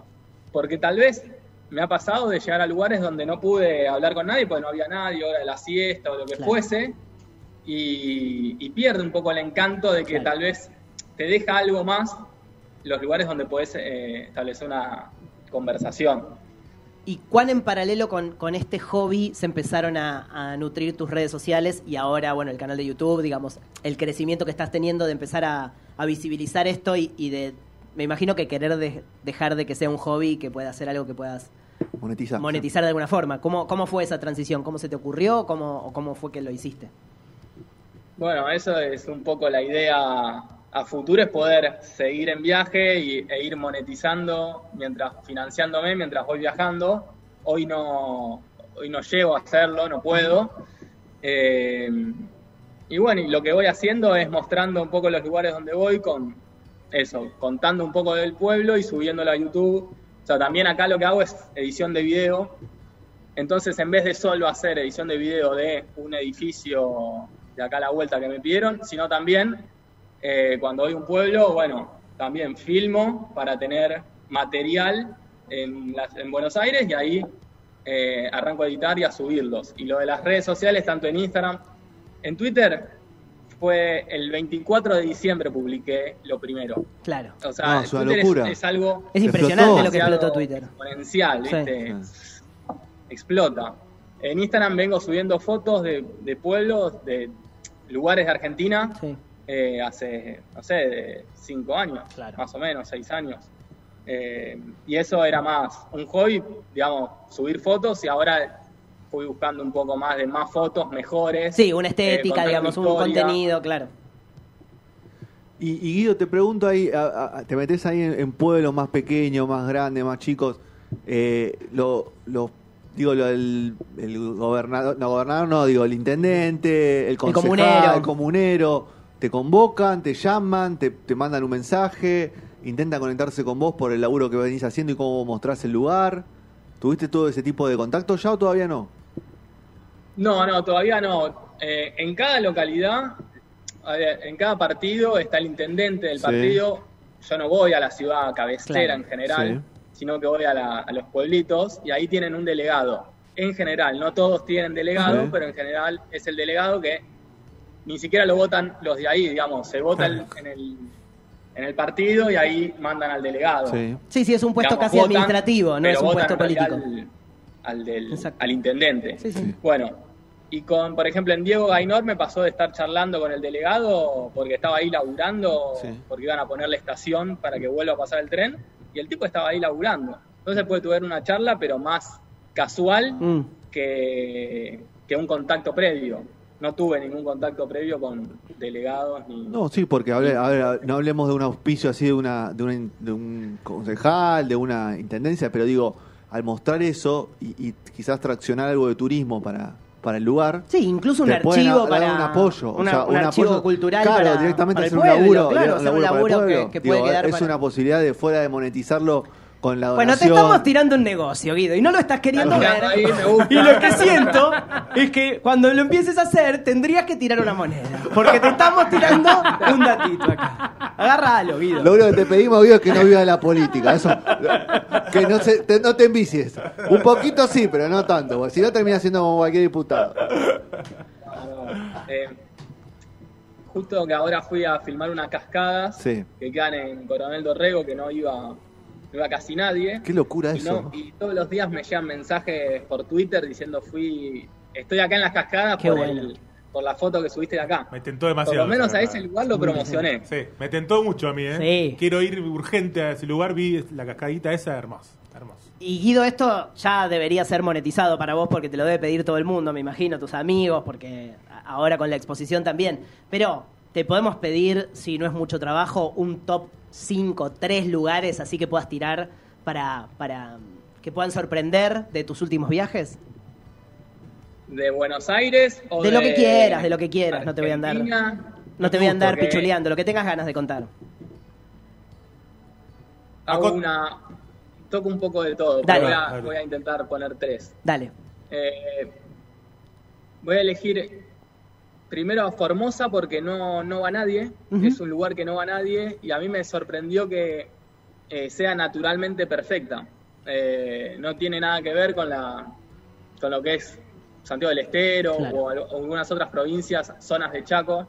Porque 0.51 0.77
tal 0.79 0.97
vez 0.97 1.23
me 1.69 1.81
ha 1.81 1.87
pasado 1.87 2.27
de 2.29 2.39
llegar 2.39 2.59
a 2.59 2.65
lugares 2.67 2.99
donde 2.99 3.25
no 3.25 3.39
pude 3.39 3.87
hablar 3.87 4.13
con 4.15 4.25
nadie 4.27 4.47
porque 4.47 4.63
no 4.63 4.67
había 4.69 4.87
nadie, 4.87 5.23
hora 5.23 5.39
de 5.39 5.45
la 5.45 5.55
siesta 5.55 6.11
o 6.11 6.17
lo 6.17 6.25
que 6.25 6.35
Claro. 6.35 6.51
fuese, 6.51 6.93
y, 7.63 8.57
y 8.59 8.69
pierde 8.71 9.01
un 9.03 9.11
poco 9.11 9.31
el 9.31 9.37
encanto 9.37 9.93
de 9.93 10.03
que 10.03 10.19
Claro. 10.19 10.31
tal 10.31 10.39
vez 10.39 10.69
te 11.15 11.23
deja 11.25 11.57
algo 11.57 11.83
más 11.85 12.13
los 12.83 13.01
lugares 13.01 13.27
donde 13.27 13.45
puedes 13.45 13.73
eh, 13.75 14.23
establecer 14.27 14.67
una 14.67 15.11
conversación. 15.51 16.25
¿Y 17.03 17.17
cuán 17.29 17.49
en 17.49 17.61
paralelo 17.61 18.09
con, 18.09 18.31
con 18.33 18.53
este 18.53 18.77
hobby 18.77 19.31
se 19.33 19.47
empezaron 19.47 19.97
a, 19.97 20.27
a 20.31 20.57
nutrir 20.57 20.95
tus 20.95 21.09
redes 21.09 21.31
sociales 21.31 21.81
y 21.87 21.95
ahora, 21.95 22.33
bueno, 22.33 22.51
el 22.51 22.57
canal 22.57 22.77
de 22.77 22.85
YouTube, 22.85 23.21
digamos, 23.23 23.59
el 23.83 23.97
crecimiento 23.97 24.45
que 24.45 24.51
estás 24.51 24.69
teniendo 24.71 25.05
de 25.05 25.11
empezar 25.13 25.43
a, 25.43 25.73
a 25.97 26.05
visibilizar 26.05 26.67
esto 26.67 26.95
y, 26.95 27.11
y 27.17 27.31
de, 27.31 27.53
me 27.95 28.03
imagino 28.03 28.35
que 28.35 28.47
querer 28.47 28.77
de- 28.77 29.03
dejar 29.23 29.55
de 29.55 29.65
que 29.65 29.73
sea 29.73 29.89
un 29.89 29.97
hobby 29.97 30.29
y 30.31 30.37
que 30.37 30.51
pueda 30.51 30.71
ser 30.73 30.89
algo 30.89 31.07
que 31.07 31.15
puedas 31.15 31.49
Monetizar. 31.99 32.39
monetizar 32.39 32.83
de 32.83 32.89
alguna 32.89 33.07
forma. 33.07 33.41
¿Cómo, 33.41 33.65
cómo 33.65 33.87
fue 33.87 34.03
esa 34.03 34.19
transición? 34.19 34.61
¿Cómo 34.61 34.77
se 34.77 34.87
te 34.87 34.95
ocurrió? 34.95 35.47
¿Cómo, 35.47 35.79
o 35.79 35.91
¿Cómo 35.93 36.13
fue 36.13 36.31
que 36.31 36.39
lo 36.41 36.51
hiciste? 36.51 36.87
Bueno, 38.17 38.47
eso 38.49 38.77
es 38.77 39.07
un 39.07 39.23
poco 39.23 39.49
la 39.49 39.63
idea 39.63 40.43
a 40.71 40.85
futuro, 40.85 41.21
es 41.21 41.29
poder 41.29 41.79
seguir 41.81 42.29
en 42.29 42.41
viaje 42.41 42.99
y, 42.99 43.25
e 43.29 43.43
ir 43.43 43.55
monetizando, 43.57 44.65
mientras 44.73 45.13
financiándome 45.25 45.95
mientras 45.95 46.25
voy 46.25 46.39
viajando. 46.39 47.05
Hoy 47.43 47.65
no, 47.65 48.41
hoy 48.75 48.89
no 48.89 49.01
llego 49.01 49.35
a 49.35 49.39
hacerlo, 49.39 49.89
no 49.89 50.01
puedo. 50.01 50.49
Eh, 51.21 51.89
y 52.89 52.97
bueno, 52.97 53.21
y 53.21 53.27
lo 53.27 53.41
que 53.41 53.53
voy 53.53 53.65
haciendo 53.65 54.15
es 54.15 54.29
mostrando 54.29 54.81
un 54.81 54.89
poco 54.89 55.09
los 55.09 55.23
lugares 55.23 55.53
donde 55.53 55.73
voy 55.73 55.99
con 55.99 56.35
eso, 56.91 57.31
contando 57.39 57.85
un 57.85 57.91
poco 57.91 58.15
del 58.15 58.33
pueblo 58.33 58.77
y 58.77 58.83
subiéndolo 58.83 59.31
a 59.31 59.35
YouTube. 59.35 59.95
O 60.23 60.25
sea, 60.25 60.37
también 60.37 60.67
acá 60.67 60.87
lo 60.87 60.97
que 60.99 61.05
hago 61.05 61.21
es 61.21 61.35
edición 61.55 61.93
de 61.93 62.01
video. 62.01 62.55
Entonces, 63.35 63.77
en 63.79 63.91
vez 63.91 64.03
de 64.03 64.13
solo 64.13 64.47
hacer 64.47 64.77
edición 64.77 65.07
de 65.07 65.17
video 65.17 65.55
de 65.55 65.85
un 65.97 66.13
edificio 66.13 67.27
de 67.55 67.63
acá 67.63 67.77
a 67.77 67.81
la 67.81 67.89
vuelta 67.89 68.19
que 68.19 68.27
me 68.27 68.39
pidieron, 68.39 68.81
sino 68.83 69.07
también 69.07 69.57
eh, 70.21 70.57
cuando 70.59 70.83
voy 70.83 70.93
a 70.93 70.97
un 70.97 71.05
pueblo, 71.05 71.53
bueno, 71.53 71.91
también 72.17 72.55
filmo 72.55 73.31
para 73.33 73.57
tener 73.57 74.01
material 74.29 75.15
en, 75.49 75.93
las- 75.93 76.15
en 76.17 76.31
Buenos 76.31 76.55
Aires 76.57 76.85
y 76.87 76.93
ahí 76.93 77.25
eh, 77.85 78.29
arranco 78.31 78.63
a 78.63 78.67
editar 78.67 78.97
y 78.99 79.03
a 79.03 79.11
subirlos. 79.11 79.73
Y 79.77 79.85
lo 79.85 79.97
de 79.99 80.05
las 80.05 80.23
redes 80.23 80.45
sociales, 80.45 80.85
tanto 80.85 81.07
en 81.07 81.17
Instagram, 81.17 81.57
en 82.21 82.37
Twitter, 82.37 82.89
fue 83.59 84.05
el 84.09 84.29
24 84.31 84.95
de 84.95 85.01
diciembre 85.01 85.49
publiqué 85.51 86.17
lo 86.23 86.39
primero. 86.39 86.85
Claro. 87.03 87.33
O 87.45 87.51
sea, 87.53 87.65
No, 87.75 87.81
es 87.81 87.93
una 87.93 88.03
Twitter 88.03 88.19
es- 88.19 88.25
locura. 88.25 88.49
es 88.49 88.63
algo 88.63 89.03
Es 89.13 89.23
impresionante 89.23 89.63
explotó. 89.63 89.83
lo 89.83 89.91
que 89.91 89.97
explotó 89.97 90.31
Twitter. 90.31 90.63
Exponencial. 90.63 91.43
Explota. 93.09 93.73
En 94.21 94.39
Instagram 94.39 94.75
vengo 94.75 94.99
subiendo 94.99 95.39
fotos 95.39 95.83
de, 95.83 96.05
de 96.21 96.35
pueblos, 96.35 97.03
de 97.05 97.29
lugares 97.89 98.25
de 98.25 98.31
Argentina, 98.31 98.93
Sí. 99.01 99.15
Eh, 99.53 99.81
hace, 99.81 100.39
no 100.55 100.63
sé, 100.63 100.73
de 100.75 101.25
cinco 101.33 101.75
años, 101.75 102.05
Claro. 102.15 102.37
más 102.37 102.55
o 102.55 102.57
menos, 102.57 102.87
seis 102.87 103.11
años. 103.11 103.43
Eh, 104.05 104.57
y 104.87 104.95
eso 104.95 105.25
era 105.25 105.41
más 105.41 105.77
un 105.91 106.05
hobby, 106.07 106.41
digamos, 106.73 107.09
subir 107.29 107.59
fotos 107.59 108.01
y 108.05 108.07
ahora 108.07 108.61
fui 109.09 109.25
buscando 109.25 109.61
un 109.61 109.73
poco 109.73 109.97
más 109.97 110.15
de 110.15 110.25
más 110.25 110.49
fotos 110.49 110.89
mejores. 110.89 111.53
Sí, 111.53 111.73
una 111.73 111.89
eh, 111.89 111.91
estética, 111.91 112.45
digamos, 112.45 112.77
un 112.77 112.85
contenido, 112.85 113.61
claro. 113.61 113.89
Y, 115.59 115.71
y 115.73 115.93
Guido, 115.95 116.15
te 116.15 116.25
pregunto 116.27 116.65
ahí, 116.65 116.89
a- 116.89 117.39
a- 117.39 117.43
te 117.43 117.55
metes 117.57 117.85
ahí 117.85 118.01
en, 118.01 118.19
en 118.19 118.31
pueblos 118.31 118.73
más 118.73 118.87
pequeños, 118.87 119.49
más 119.49 119.67
grandes, 119.67 120.03
más 120.05 120.17
chicos. 120.17 120.57
Eh, 121.05 121.57
lo, 121.73 122.13
lo- 122.25 122.49
digo, 122.95 123.13
lo, 123.13 123.27
el, 123.27 123.75
el 123.97 124.35
gobernador, 124.35 124.97
no, 124.97 125.09
gobernador 125.09 125.47
no, 125.49 125.65
digo, 125.65 125.83
el 125.85 125.93
intendente, 125.93 127.09
el 127.09 127.17
concejal, 127.17 127.43
comunero. 127.43 127.93
el 127.95 128.01
comunero, 128.01 128.87
te 129.21 129.29
convocan, 129.29 130.01
te 130.01 130.15
llaman, 130.15 130.79
te, 130.79 130.89
te 130.89 131.13
mandan 131.13 131.43
un 131.43 131.51
mensaje, 131.51 132.33
intentan 132.63 132.99
conectarse 132.99 133.43
con 133.43 133.59
vos 133.59 133.75
por 133.75 133.91
el 133.93 134.01
laburo 134.01 134.31
que 134.31 134.35
venís 134.35 134.63
haciendo 134.63 134.93
y 134.93 134.95
cómo 134.95 135.23
mostrás 135.25 135.63
el 135.63 135.71
lugar. 135.71 136.23
¿Tuviste 136.79 137.07
todo 137.07 137.29
ese 137.29 137.43
tipo 137.43 137.67
de 137.69 137.77
contacto 137.77 138.15
ya 138.15 138.31
o 138.31 138.37
todavía 138.39 138.67
no? 138.67 138.89
No, 140.17 140.45
no, 140.47 140.63
todavía 140.63 140.99
no. 140.99 141.51
Eh, 141.61 141.93
en 141.97 142.15
cada 142.15 142.39
localidad, 142.39 143.13
a 143.83 143.91
ver, 143.93 144.21
en 144.23 144.35
cada 144.37 144.57
partido 144.57 145.19
está 145.19 145.37
el 145.37 145.45
intendente 145.45 146.07
del 146.07 146.17
Sí. 146.17 146.23
partido. 146.23 146.83
Yo 147.29 147.37
no 147.37 147.47
voy 147.47 147.73
a 147.73 147.79
la 147.79 147.91
ciudad 147.91 148.33
cabecera 148.35 148.73
Claro. 148.95 149.03
en 149.03 149.07
general, 149.07 149.63
Sí. 149.91 149.99
sino 149.99 150.19
que 150.19 150.25
voy 150.25 150.43
a, 150.45 150.55
la- 150.55 150.79
a 150.79 150.91
los 150.91 151.03
pueblitos 151.09 151.79
y 151.85 151.91
ahí 151.91 152.07
tienen 152.07 152.33
un 152.33 152.43
delegado. 152.43 153.05
En 153.35 153.53
general, 153.53 153.99
no 153.99 154.11
todos 154.13 154.45
tienen 154.45 154.73
delegado, 154.73 155.25
Sí. 155.25 155.29
pero 155.31 155.45
en 155.45 155.53
general 155.53 156.01
es 156.11 156.25
el 156.25 156.35
delegado 156.35 156.81
que 156.81 157.01
ni 157.85 157.97
siquiera 157.99 158.25
lo 158.25 158.35
votan 158.35 158.75
los 158.81 158.97
de 158.97 159.07
ahí, 159.07 159.29
digamos, 159.29 159.67
se 159.67 159.81
vota 159.81 160.05
el- 160.05 160.25
en, 160.37 160.47
el, 160.47 160.77
en 161.55 161.63
el 161.63 161.73
partido 161.75 162.29
y 162.31 162.35
ahí 162.35 162.73
mandan 162.79 163.11
al 163.11 163.21
delegado. 163.21 163.67
Sí. 163.67 163.97
Sí, 164.09 164.25
sí, 164.25 164.33
es 164.33 164.43
un 164.43 164.53
puesto 164.53 164.75
Digamos, 164.75 164.85
casi 164.91 164.97
votan, 164.97 165.11
administrativo, 165.11 165.79
no 165.79 165.87
es 165.89 166.01
un 166.01 166.11
puesto 166.13 166.37
político. 166.37 166.75
Al, 166.75 167.07
al 167.63 167.85
del, 167.85 168.19
al 168.39 168.51
intendente. 168.51 169.17
Sí, 169.19 169.31
sí. 169.31 169.55
Bueno, 169.61 169.89
y 170.49 170.61
con, 170.63 170.95
por 170.95 171.07
ejemplo, 171.07 171.33
en 171.33 171.43
Diego 171.43 171.67
Gainor 171.67 172.03
me 172.03 172.15
pasó 172.15 172.41
de 172.41 172.49
estar 172.49 172.71
charlando 172.71 173.19
con 173.19 173.31
el 173.31 173.39
delegado 173.41 174.31
porque 174.35 174.55
estaba 174.55 174.77
ahí 174.77 174.89
laburando, 174.89 175.73
Sí. 175.81 175.87
porque 176.07 176.25
iban 176.25 176.39
a 176.39 176.47
poner 176.47 176.67
la 176.69 176.75
estación 176.75 177.37
para 177.37 177.57
que 177.59 177.67
vuelva 177.67 177.93
a 177.93 177.97
pasar 177.97 178.19
el 178.19 178.29
tren, 178.29 178.57
y 178.93 178.99
el 178.99 179.07
tipo 179.07 179.25
estaba 179.25 179.49
ahí 179.49 179.59
laburando. 179.59 180.17
Entonces 180.39 180.65
puede 180.65 180.81
tuve 180.81 180.97
una 180.97 181.23
charla, 181.23 181.57
pero 181.57 181.77
más 181.77 182.19
casual 182.53 183.13
Mm. 183.13 183.45
que, 183.71 184.79
que 185.07 185.15
un 185.15 185.25
contacto 185.27 185.73
previo. 185.73 186.23
No 186.61 186.73
tuve 186.75 186.99
ningún 186.99 187.23
contacto 187.23 187.67
previo 187.67 187.99
con 187.99 188.29
delegados 188.59 189.27
ni... 189.27 189.47
No, 189.47 189.67
sí, 189.69 189.85
porque 189.85 190.13
hable- 190.13 190.35
a 190.35 190.47
ver, 190.49 190.85
no 190.85 190.93
hablemos 190.95 191.27
de 191.27 191.33
un 191.33 191.41
auspicio 191.41 191.89
así 191.89 192.05
de 192.05 192.13
una, 192.13 192.53
de, 192.53 192.63
una- 192.63 192.89
de 192.99 193.11
un 193.11 193.59
concejal, 193.63 194.47
de 194.47 194.55
una 194.55 194.95
intendencia, 194.99 195.51
pero 195.51 195.65
digo, 195.65 195.95
al 196.29 196.43
mostrar 196.43 196.83
eso 196.83 197.29
y, 197.41 197.47
y 197.69 197.73
quizás 197.95 198.19
traccionar 198.19 198.69
algo 198.69 198.87
de 198.87 198.93
turismo 198.93 199.41
para, 199.41 199.73
para 200.03 200.17
el 200.17 200.23
lugar, 200.23 200.61
Sí, 200.67 200.77
incluso 200.85 201.23
un 201.23 201.31
archivo 201.31 201.89
para 201.89 202.13
un 202.13 202.21
apoyo, 202.21 202.73
una- 202.73 202.91
o 202.91 202.93
sea, 202.93 203.05
un, 203.05 203.15
archivo 203.17 203.49
apoyo- 203.49 203.63
cultural 203.63 204.03
claro, 204.03 204.23
para, 204.23 204.37
directamente 204.41 204.75
para 204.75 204.85
hacer 204.87 204.97
un 204.99 205.07
laburo, 205.07 205.49
claro, 205.49 205.73
un 205.73 205.79
hacer 205.79 205.93
un 205.93 206.01
laburo 206.01 206.01
para 206.01 206.05
el 206.05 206.13
laburo 206.13 206.39
que, 206.47 206.53
pueblo. 206.53 206.71
que 206.71 206.79
Digo, 206.79 206.95
puede 206.95 207.09
quedar 207.09 207.25
es 207.25 207.31
para- 207.31 207.45
una 207.45 207.59
posibilidad 207.59 207.99
de 208.01 208.13
fuera 208.13 208.39
de 208.41 208.49
monetizarlo 208.49 209.23
con 209.61 209.79
la 209.79 209.91
Bueno, 209.93 210.17
te 210.17 210.25
estamos 210.25 210.61
tirando 210.63 210.95
un 210.95 211.03
negocio, 211.03 211.53
Guido, 211.55 211.75
y 211.75 211.81
no 211.81 211.91
lo 211.91 211.99
estás 211.99 212.19
queriendo 212.19 212.59
ver. 212.59 212.83
ahí, 212.83 213.05
me 213.05 213.23
gusta. 213.25 213.47
Y 213.53 213.55
lo 213.55 213.79
que 213.79 213.91
siento 213.93 214.51
es 214.95 215.11
que 215.11 215.39
cuando 215.39 215.73
lo 215.73 215.81
empieces 215.81 216.17
a 216.17 216.23
hacer, 216.23 216.63
tendrías 216.63 217.05
que 217.05 217.15
tirar 217.15 217.39
una 217.39 217.53
moneda. 217.53 217.87
Porque 218.13 218.39
te 218.39 218.49
estamos 218.49 218.89
tirando 218.89 219.29
un 219.73 219.79
datito 219.79 220.23
acá. 220.25 220.73
Agárralo, 220.97 221.59
Guido. 221.59 221.83
Lo 221.83 221.93
único 221.93 222.07
que 222.09 222.13
te 222.15 222.25
pedimos, 222.25 222.61
Guido, 222.63 222.75
es 222.75 222.81
que 222.81 222.91
no 222.91 223.03
viva 223.05 223.23
la 223.23 223.39
política. 223.39 223.93
Eso, 223.93 224.09
que 225.11 225.21
no, 225.27 225.39
se, 225.39 225.59
te, 225.63 225.79
no 225.79 225.95
te 225.95 226.05
envicies. 226.05 226.55
Un 226.89 227.01
poquito 227.01 227.47
sí, 227.47 227.67
pero 227.71 227.87
no 227.87 228.03
tanto. 228.05 228.37
porque 228.39 228.53
si 228.55 228.61
no, 228.61 228.71
terminas 228.73 229.01
siendo 229.01 229.19
como 229.21 229.37
cualquier 229.37 229.63
diputado. 229.63 230.13
Eh, 232.07 232.27
justo 233.73 234.05
que 234.05 234.13
ahora 234.13 234.41
fui 234.41 234.65
a 234.65 234.79
filmar 234.79 235.09
unas 235.11 235.29
cascadas 235.29 235.97
Sí. 235.97 236.25
que 236.39 236.51
quedan 236.51 236.73
en 236.73 237.07
Coronel 237.07 237.43
Dorrego, 237.43 237.85
que 237.85 237.95
no 237.95 238.11
iba, 238.11 238.53
no 239.11 239.19
iba 239.19 239.29
casi 239.29 239.55
nadie. 239.55 240.01
Qué 240.03 240.13
locura 240.13 240.53
Y, 240.53 240.57
eso. 240.57 240.81
no- 240.83 240.91
y 240.93 241.11
todos 241.13 241.33
los 241.33 241.49
días 241.49 241.69
me 241.69 241.83
llegan 241.83 242.05
mensajes 242.05 242.81
por 242.83 243.03
Twitter 243.05 243.45
diciendo 243.47 243.81
fui, 243.81 244.47
estoy 244.73 244.99
acá 244.99 245.15
en 245.15 245.21
las 245.21 245.31
cascadas 245.33 245.77
Qué 245.77 245.89
por, 245.89 245.97
bueno. 245.97 246.21
el- 246.21 246.39
por 246.71 246.83
la 246.83 246.95
foto 246.95 247.21
que 247.21 247.29
subiste 247.29 247.57
de 247.57 247.61
acá. 247.63 247.89
Me 247.91 247.99
tentó 247.99 248.21
Por 248.27 248.29
demasiado. 248.29 248.63
lo 248.63 248.67
menos 248.69 248.93
a 248.93 249.01
ese 249.01 249.19
lugar 249.19 249.45
lo 249.47 249.59
promocioné. 249.59 250.21
Sí, 250.23 250.37
me 250.57 250.69
tentó 250.69 251.03
mucho 251.03 251.27
a 251.27 251.33
mí, 251.33 251.43
¿eh? 251.43 251.57
Sí. 251.59 251.95
Quiero 251.99 252.21
ir 252.21 252.39
urgente 252.39 253.01
a 253.01 253.11
ese 253.11 253.25
lugar, 253.25 253.53
vi 253.53 253.83
la 253.93 254.05
cascadita 254.05 254.53
esa, 254.53 254.77
hermosa, 254.77 255.11
hermosa. 255.35 255.69
Y 255.81 255.99
Guido, 255.99 256.23
esto 256.23 256.73
ya 256.75 257.09
debería 257.09 257.43
ser 257.43 257.61
monetizado 257.61 258.17
para 258.17 258.35
vos 258.35 258.47
porque 258.49 258.69
te 258.69 258.77
lo 258.77 258.85
debe 258.85 258.99
pedir 258.99 259.25
todo 259.25 259.35
el 259.37 259.43
mundo, 259.43 259.73
me 259.73 259.81
imagino, 259.81 260.17
tus 260.17 260.33
amigos, 260.33 260.83
porque 260.85 261.33
ahora 261.65 261.97
con 261.97 262.09
la 262.09 262.15
exposición 262.15 262.63
también. 262.63 263.01
Pero 263.29 263.65
te 263.91 264.05
podemos 264.05 264.37
pedir, 264.37 264.87
si 264.93 265.17
no 265.17 265.25
es 265.25 265.33
mucho 265.33 265.59
trabajo, 265.59 266.13
un 266.15 266.39
top 266.45 266.69
5, 266.91 267.51
3 267.53 267.87
lugares 267.87 268.39
así 268.39 268.57
que 268.57 268.67
puedas 268.67 268.87
tirar 268.89 269.29
para, 269.63 270.07
para 270.17 270.57
que 271.01 271.11
puedan 271.11 271.31
sorprender 271.31 272.07
de 272.09 272.23
tus 272.23 272.41
últimos 272.41 272.69
viajes. 272.69 273.17
¿De 274.67 274.89
Buenos 274.91 275.29
Aires 275.29 275.81
o 275.89 276.01
De 276.01 276.11
lo 276.11 276.21
que 276.21 276.33
quieras, 276.33 276.83
de 276.83 276.89
lo 276.89 276.97
que 276.97 277.09
quieras, 277.09 277.45
no 277.45 277.53
te 277.53 277.61
voy 277.61 277.71
a 277.71 277.73
andar-? 277.73 278.37
No 278.77 278.89
te 278.89 278.97
voy 278.97 279.07
a 279.07 279.11
andar 279.11 279.37
pichuleando, 279.37 279.89
lo 279.89 279.95
que 279.95 280.05
tengas 280.05 280.25
ganas 280.25 280.45
de 280.45 280.53
contar. 280.53 280.85
Hago 283.45 283.73
una... 283.73 284.17
Toco 284.89 285.07
un 285.07 285.19
poco 285.19 285.43
de 285.43 285.55
todo, 285.55 285.81
pero 285.81 285.87
Dale. 285.87 286.03
voy 286.03 286.13
a, 286.13 286.19
Dale. 286.19 286.41
voy 286.41 286.55
a 286.55 286.63
intentar 286.63 287.07
poner 287.07 287.35
tres. 287.35 287.73
Dale. 287.83 288.11
Eh, 288.49 289.09
voy 290.41 290.57
a 290.57 290.61
elegir 290.61 291.23
primero 292.11 292.45
a 292.45 292.51
Formosa 292.51 293.07
porque 293.09 293.41
no, 293.41 293.83
no 293.83 294.01
va 294.01 294.11
nadie. 294.11 294.51
Es 294.83 294.99
un 294.99 295.09
lugar 295.09 295.33
que 295.33 295.45
no 295.45 295.55
va 295.55 295.65
nadie 295.65 296.19
y 296.21 296.29
a 296.31 296.37
mí 296.39 296.47
me 296.49 296.61
sorprendió 296.63 297.27
que 297.29 297.67
eh, 298.29 298.49
sea 298.49 298.75
naturalmente 298.75 299.47
perfecta. 299.47 300.05
Eh, 300.45 301.15
no 301.19 301.35
tiene 301.37 301.59
nada 301.61 301.81
que 301.81 301.93
ver 301.93 302.13
con, 302.13 302.27
la, 302.29 302.67
con 303.39 303.49
lo 303.51 303.61
que 303.61 303.75
es 303.75 303.97
Santiago 304.43 304.69
del 304.69 304.79
Estero 304.79 305.37
Claro. 305.37 305.55
o, 305.57 305.69
al- 305.69 305.77
o 305.79 305.97
algunas 305.97 306.29
otras 306.31 306.49
provincias, 306.49 307.13
zonas 307.19 307.51
de 307.53 307.63
Chaco. 307.63 308.05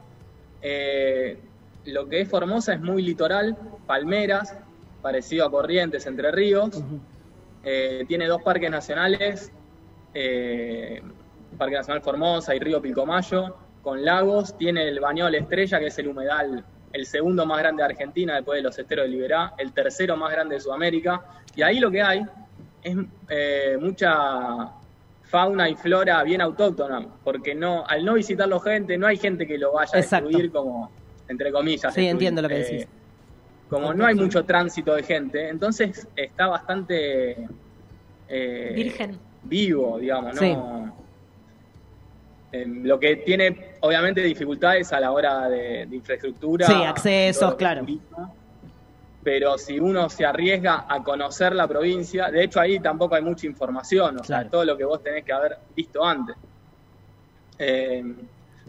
Eh, 0.61 1.39
lo 1.87 2.09
que 2.09 2.23
es 2.23 2.29
Formosa 2.29 2.75
es 2.75 2.81
muy 2.81 3.03
litoral, 3.03 3.57
palmeras, 3.87 4.57
parecido 5.01 5.47
a 5.47 5.51
Corrientes, 5.51 6.07
Entre 6.07 6.31
Ríos. 6.33 6.83
Tiene 8.09 8.27
dos 8.27 8.43
parques 8.43 8.69
nacionales, 8.71 9.53
Parque 11.59 11.77
Nacional 11.77 12.03
Formosa 12.03 12.55
y 12.55 12.59
Río 12.59 12.81
Pilcomayo, 12.83 13.57
con 13.83 14.05
lagos. 14.05 14.57
Tiene 14.57 14.89
el 14.89 15.01
Bañol 15.01 15.35
Estrella, 15.35 15.79
que 15.79 15.87
es 15.89 15.99
el 15.99 16.09
humedal, 16.09 16.65
el 16.93 17.07
segundo 17.07 17.45
más 17.47 17.59
grande 17.59 17.83
de 17.83 17.89
Argentina 17.91 18.35
después 18.37 18.59
de 18.59 18.63
los 18.63 18.79
esteros 18.79 19.05
de 19.07 19.11
Liberá, 19.11 19.55
el 19.59 19.73
tercero 19.73 20.17
más 20.17 20.31
grande 20.33 20.55
de 20.57 20.61
Sudamérica. 20.61 21.23
Y 21.57 21.63
ahí 21.63 21.79
lo 21.81 21.91
que 21.91 22.03
hay 22.03 22.23
es 22.83 22.97
eh, 23.29 23.77
mucha 23.81 24.71
fauna 25.25 25.69
y 25.69 25.75
flora 25.77 26.23
bien 26.23 26.41
autóctona, 26.43 27.07
porque 27.25 27.55
no 27.55 27.85
al 27.87 28.05
no 28.05 28.15
visitarlo 28.15 28.61
gente, 28.61 28.99
no 28.99 29.07
hay 29.07 29.17
gente 29.17 29.47
que 29.47 29.57
lo 29.57 29.73
vaya 29.73 29.91
a 29.95 29.97
destruir 29.97 30.51
como, 30.53 30.91
entre 31.29 31.51
comillas. 31.51 31.95
Sí, 31.95 32.03
destruir. 32.03 32.11
entiendo 32.11 32.43
lo 32.43 32.49
que 32.49 32.55
Eh, 32.57 32.59
decís. 32.65 32.89
como 33.71 33.95
no 33.95 34.05
hay 34.05 34.15
mucho 34.15 34.45
tránsito 34.45 34.95
de 34.95 35.03
gente, 35.05 35.49
entonces 35.49 36.07
está 36.17 36.49
bastante 36.49 37.49
eh, 38.29 38.73
Virgen. 38.75 39.19
vivo, 39.45 39.99
digamos, 39.99 40.35
¿no? 40.35 40.41
Sí. 40.41 40.55
Eh, 42.53 42.67
lo 42.67 43.01
que 43.01 43.17
tiene, 43.17 43.77
obviamente, 43.81 44.21
dificultades 44.21 44.93
a 44.93 45.01
la 45.01 45.11
hora 45.11 45.49
de, 45.49 45.87
de 45.87 45.97
infraestructura. 45.97 46.67
Sí, 46.67 46.75
accesos, 46.85 47.55
claro. 47.55 47.87
Pero 49.25 49.57
si 49.57 49.79
uno 49.79 50.09
se 50.11 50.27
arriesga 50.27 50.85
a 50.89 51.03
conocer 51.03 51.55
la 51.55 51.67
provincia, 51.69 52.31
de 52.31 52.45
hecho 52.45 52.61
ahí 52.61 52.81
tampoco 52.81 53.15
hay 53.15 53.23
mucha 53.23 53.47
información, 53.47 54.19
o 54.19 54.23
Claro. 54.23 54.43
sea, 54.43 54.51
todo 54.51 54.65
lo 54.65 54.77
que 54.77 54.85
vos 54.85 55.03
tenés 55.03 55.25
que 55.25 55.33
haber 55.33 55.57
visto 55.77 56.05
antes. 56.05 56.37
Eh, 57.59 58.05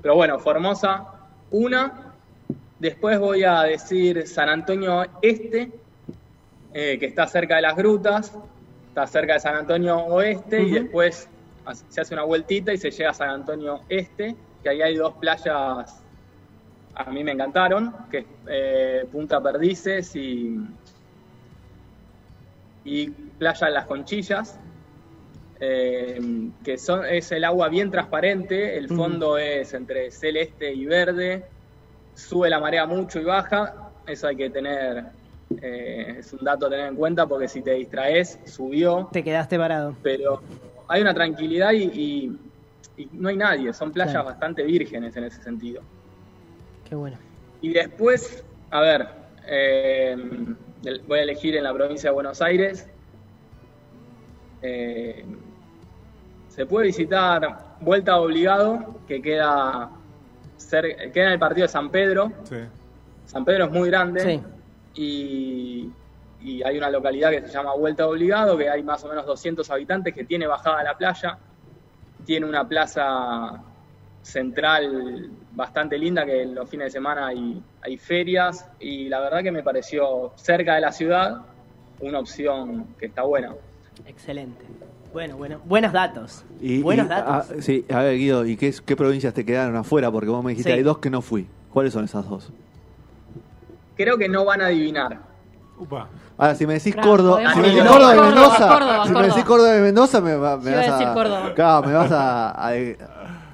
pero 0.02 0.16
bueno, 0.16 0.40
Formosa, 0.40 1.06
una. 1.52 2.14
Después 2.80 3.18
voy 3.20 3.44
a 3.44 3.64
decir 3.64 4.28
San 4.28 4.50
Antonio 4.50 5.06
Este, 5.22 5.72
eh, 6.74 6.98
que 7.00 7.06
está 7.08 7.26
cerca 7.28 7.56
de 7.56 7.62
las 7.64 7.76
grutas, 7.76 8.34
está 8.90 9.08
cerca 9.08 9.34
de 9.34 9.40
San 9.40 9.56
Antonio 9.56 9.98
Oeste 10.06 10.62
y 10.62 10.72
después 10.72 11.28
se 11.90 12.02
hace 12.02 12.14
una 12.14 12.24
vueltita 12.24 12.74
y 12.74 12.78
se 12.78 12.92
llega 12.92 13.12
a 13.12 13.14
San 13.14 13.30
Antonio 13.30 13.82
Este, 13.90 14.36
que 14.62 14.70
ahí 14.70 14.82
hay 14.82 14.96
dos 14.96 15.16
playas 15.20 16.04
a 16.96 17.10
mí 17.12 17.24
me 17.24 17.32
encantaron, 17.32 17.92
que 18.12 18.18
es 18.20 18.26
eh, 18.48 19.06
Punta 19.12 19.42
Perdices 19.42 20.16
y, 20.16 20.56
y 22.84 23.10
Playa 23.10 23.68
de 23.68 23.74
las 23.74 23.86
Conchillas, 23.88 24.60
eh, 25.60 26.20
que 26.64 26.78
son, 26.78 27.06
es 27.06 27.32
el 27.32 27.46
agua 27.46 27.70
bien 27.70 27.90
transparente, 27.90 28.78
el 28.78 28.86
Ujú. 28.86 28.96
fondo 28.96 29.38
es 29.38 29.74
entre 29.74 30.12
celeste 30.12 30.72
y 30.72 30.86
verde, 30.86 31.50
sube 32.14 32.50
la 32.50 32.60
marea 32.60 32.86
mucho 32.86 33.20
y 33.20 33.24
baja, 33.24 33.74
eso 34.06 34.28
hay 34.28 34.36
que 34.36 34.50
tener, 34.50 35.04
eh, 35.62 36.16
es 36.20 36.32
un 36.34 36.44
dato 36.44 36.68
a 36.68 36.70
tener 36.70 36.88
en 36.90 36.96
cuenta 36.96 37.26
porque 37.26 37.48
si 37.48 37.62
te 37.64 37.72
distraes, 37.72 38.40
subió, 38.46 39.10
Te 39.12 39.24
quedaste 39.24 39.58
parado. 39.58 39.98
pero 40.04 40.44
hay 40.88 41.02
una 41.02 41.14
tranquilidad 41.14 41.72
y, 41.72 41.84
y- 41.84 42.38
y 42.98 43.10
no 43.14 43.30
hay 43.30 43.38
nadie, 43.38 43.74
son 43.74 43.92
playas 43.92 44.14
Claro. 44.14 44.28
bastante 44.28 44.64
vírgenes 44.64 45.16
en 45.18 45.24
ese 45.24 45.42
sentido. 45.42 45.82
Qué 46.88 46.96
bueno. 46.96 47.18
Y 47.62 47.74
después, 47.74 48.44
a 48.70 48.82
ver, 48.82 49.08
eh, 49.48 50.16
voy 51.08 51.20
a 51.20 51.24
elegir 51.24 51.56
en 51.56 51.64
la 51.64 51.74
provincia 51.74 52.10
de 52.10 52.14
Buenos 52.14 52.42
Aires. 52.42 52.88
Eh, 54.62 55.26
se 56.50 56.66
puede 56.66 56.88
visitar 56.88 57.76
Vuelta 57.82 58.18
Obligado, 58.20 59.00
que 59.08 59.22
queda, 59.22 59.90
queda 60.70 61.26
en 61.28 61.32
el 61.34 61.40
partido 61.40 61.66
de 61.66 61.70
San 61.72 61.90
Pedro. 61.90 62.32
Sí. 62.44 62.58
San 63.26 63.44
Pedro 63.44 63.66
es 63.66 63.72
muy 63.72 63.90
grande 63.90 64.20
Sí. 64.22 64.42
y, 64.96 65.90
y 66.44 66.62
hay 66.64 66.78
una 66.78 66.90
localidad 66.90 67.32
que 67.32 67.42
se 67.42 67.48
llama 67.54 67.74
Vuelta 67.76 68.08
Obligado, 68.08 68.58
que 68.58 68.70
hay 68.70 68.84
más 68.84 69.04
o 69.04 69.08
menos 69.08 69.26
200 69.26 69.70
habitantes, 69.72 70.14
que 70.14 70.26
tiene 70.26 70.46
bajada 70.48 70.80
a 70.80 70.84
la 70.84 70.98
playa, 70.98 71.38
tiene 72.26 72.46
una 72.46 72.68
plaza 72.68 73.62
central 74.22 75.30
bastante 75.54 75.98
linda, 75.98 76.26
que 76.26 76.44
en 76.44 76.56
los 76.56 76.70
fines 76.70 76.86
de 76.88 76.92
semana 76.92 77.28
hay, 77.28 77.62
hay 77.82 77.98
ferias, 77.98 78.68
y 78.80 79.10
la 79.10 79.20
verdad 79.20 79.44
que 79.44 79.52
me 79.52 79.64
pareció 79.64 80.32
cerca 80.36 80.76
de 80.76 80.82
la 80.82 80.92
ciudad 80.92 81.42
una 82.00 82.20
opción 82.20 82.88
que 83.00 83.06
está 83.08 83.24
buena. 83.24 83.54
Excelente. 84.06 84.66
Bueno, 85.14 85.38
bueno. 85.38 85.62
Buenos 85.66 85.94
datos. 85.94 86.44
Y, 86.60 86.82
Buenos 86.82 87.06
y, 87.06 87.10
datos. 87.10 87.52
ah, 87.52 87.62
sí, 87.62 87.86
a 87.94 88.02
ver, 88.02 88.18
Guido, 88.18 88.46
¿y 88.46 88.58
qué, 88.58 88.74
qué 88.86 88.96
provincias 88.96 89.34
te 89.34 89.46
quedaron 89.46 89.76
afuera? 89.76 90.12
Porque 90.12 90.30
vos 90.30 90.44
me 90.44 90.52
dijiste, 90.52 90.72
Sí. 90.72 90.78
hay 90.78 90.84
dos 90.84 90.98
que 90.98 91.10
no 91.12 91.22
fui. 91.22 91.48
¿Cuáles 91.72 91.94
son 91.94 92.04
esas 92.06 92.28
dos? 92.28 92.52
Creo 93.96 94.18
que 94.18 94.28
no 94.28 94.44
van 94.44 94.62
a 94.62 94.66
adivinar. 94.68 95.20
Upa. 95.78 96.08
Ahora, 96.38 96.56
si 96.56 96.66
me 96.68 96.74
decís 96.74 96.96
Córdoba, 96.96 97.38
si 97.54 97.60
me 97.60 97.68
decir 97.68 97.84
decís 97.84 97.92
Córdoba 97.92 98.14
y 98.14 98.18
Córdoba, 98.18 98.26
Mendoza, 98.36 98.68
Córdoba, 98.70 99.06
si 99.08 99.14
me 99.14 99.22
decís 99.28 99.44
Córdoba 99.44 99.78
y 99.78 99.82
Mendoza, 99.82 100.22
me, 100.22 100.36
va- 100.36 100.56
vas 100.56 100.88
a 100.90 100.96
a, 100.96 100.98
decir 101.00 101.14
Córdoba. 101.14 101.54
Claro, 101.56 101.88
me 101.88 101.94
vas 101.94 102.12
a, 102.12 102.68
a- 102.68 102.74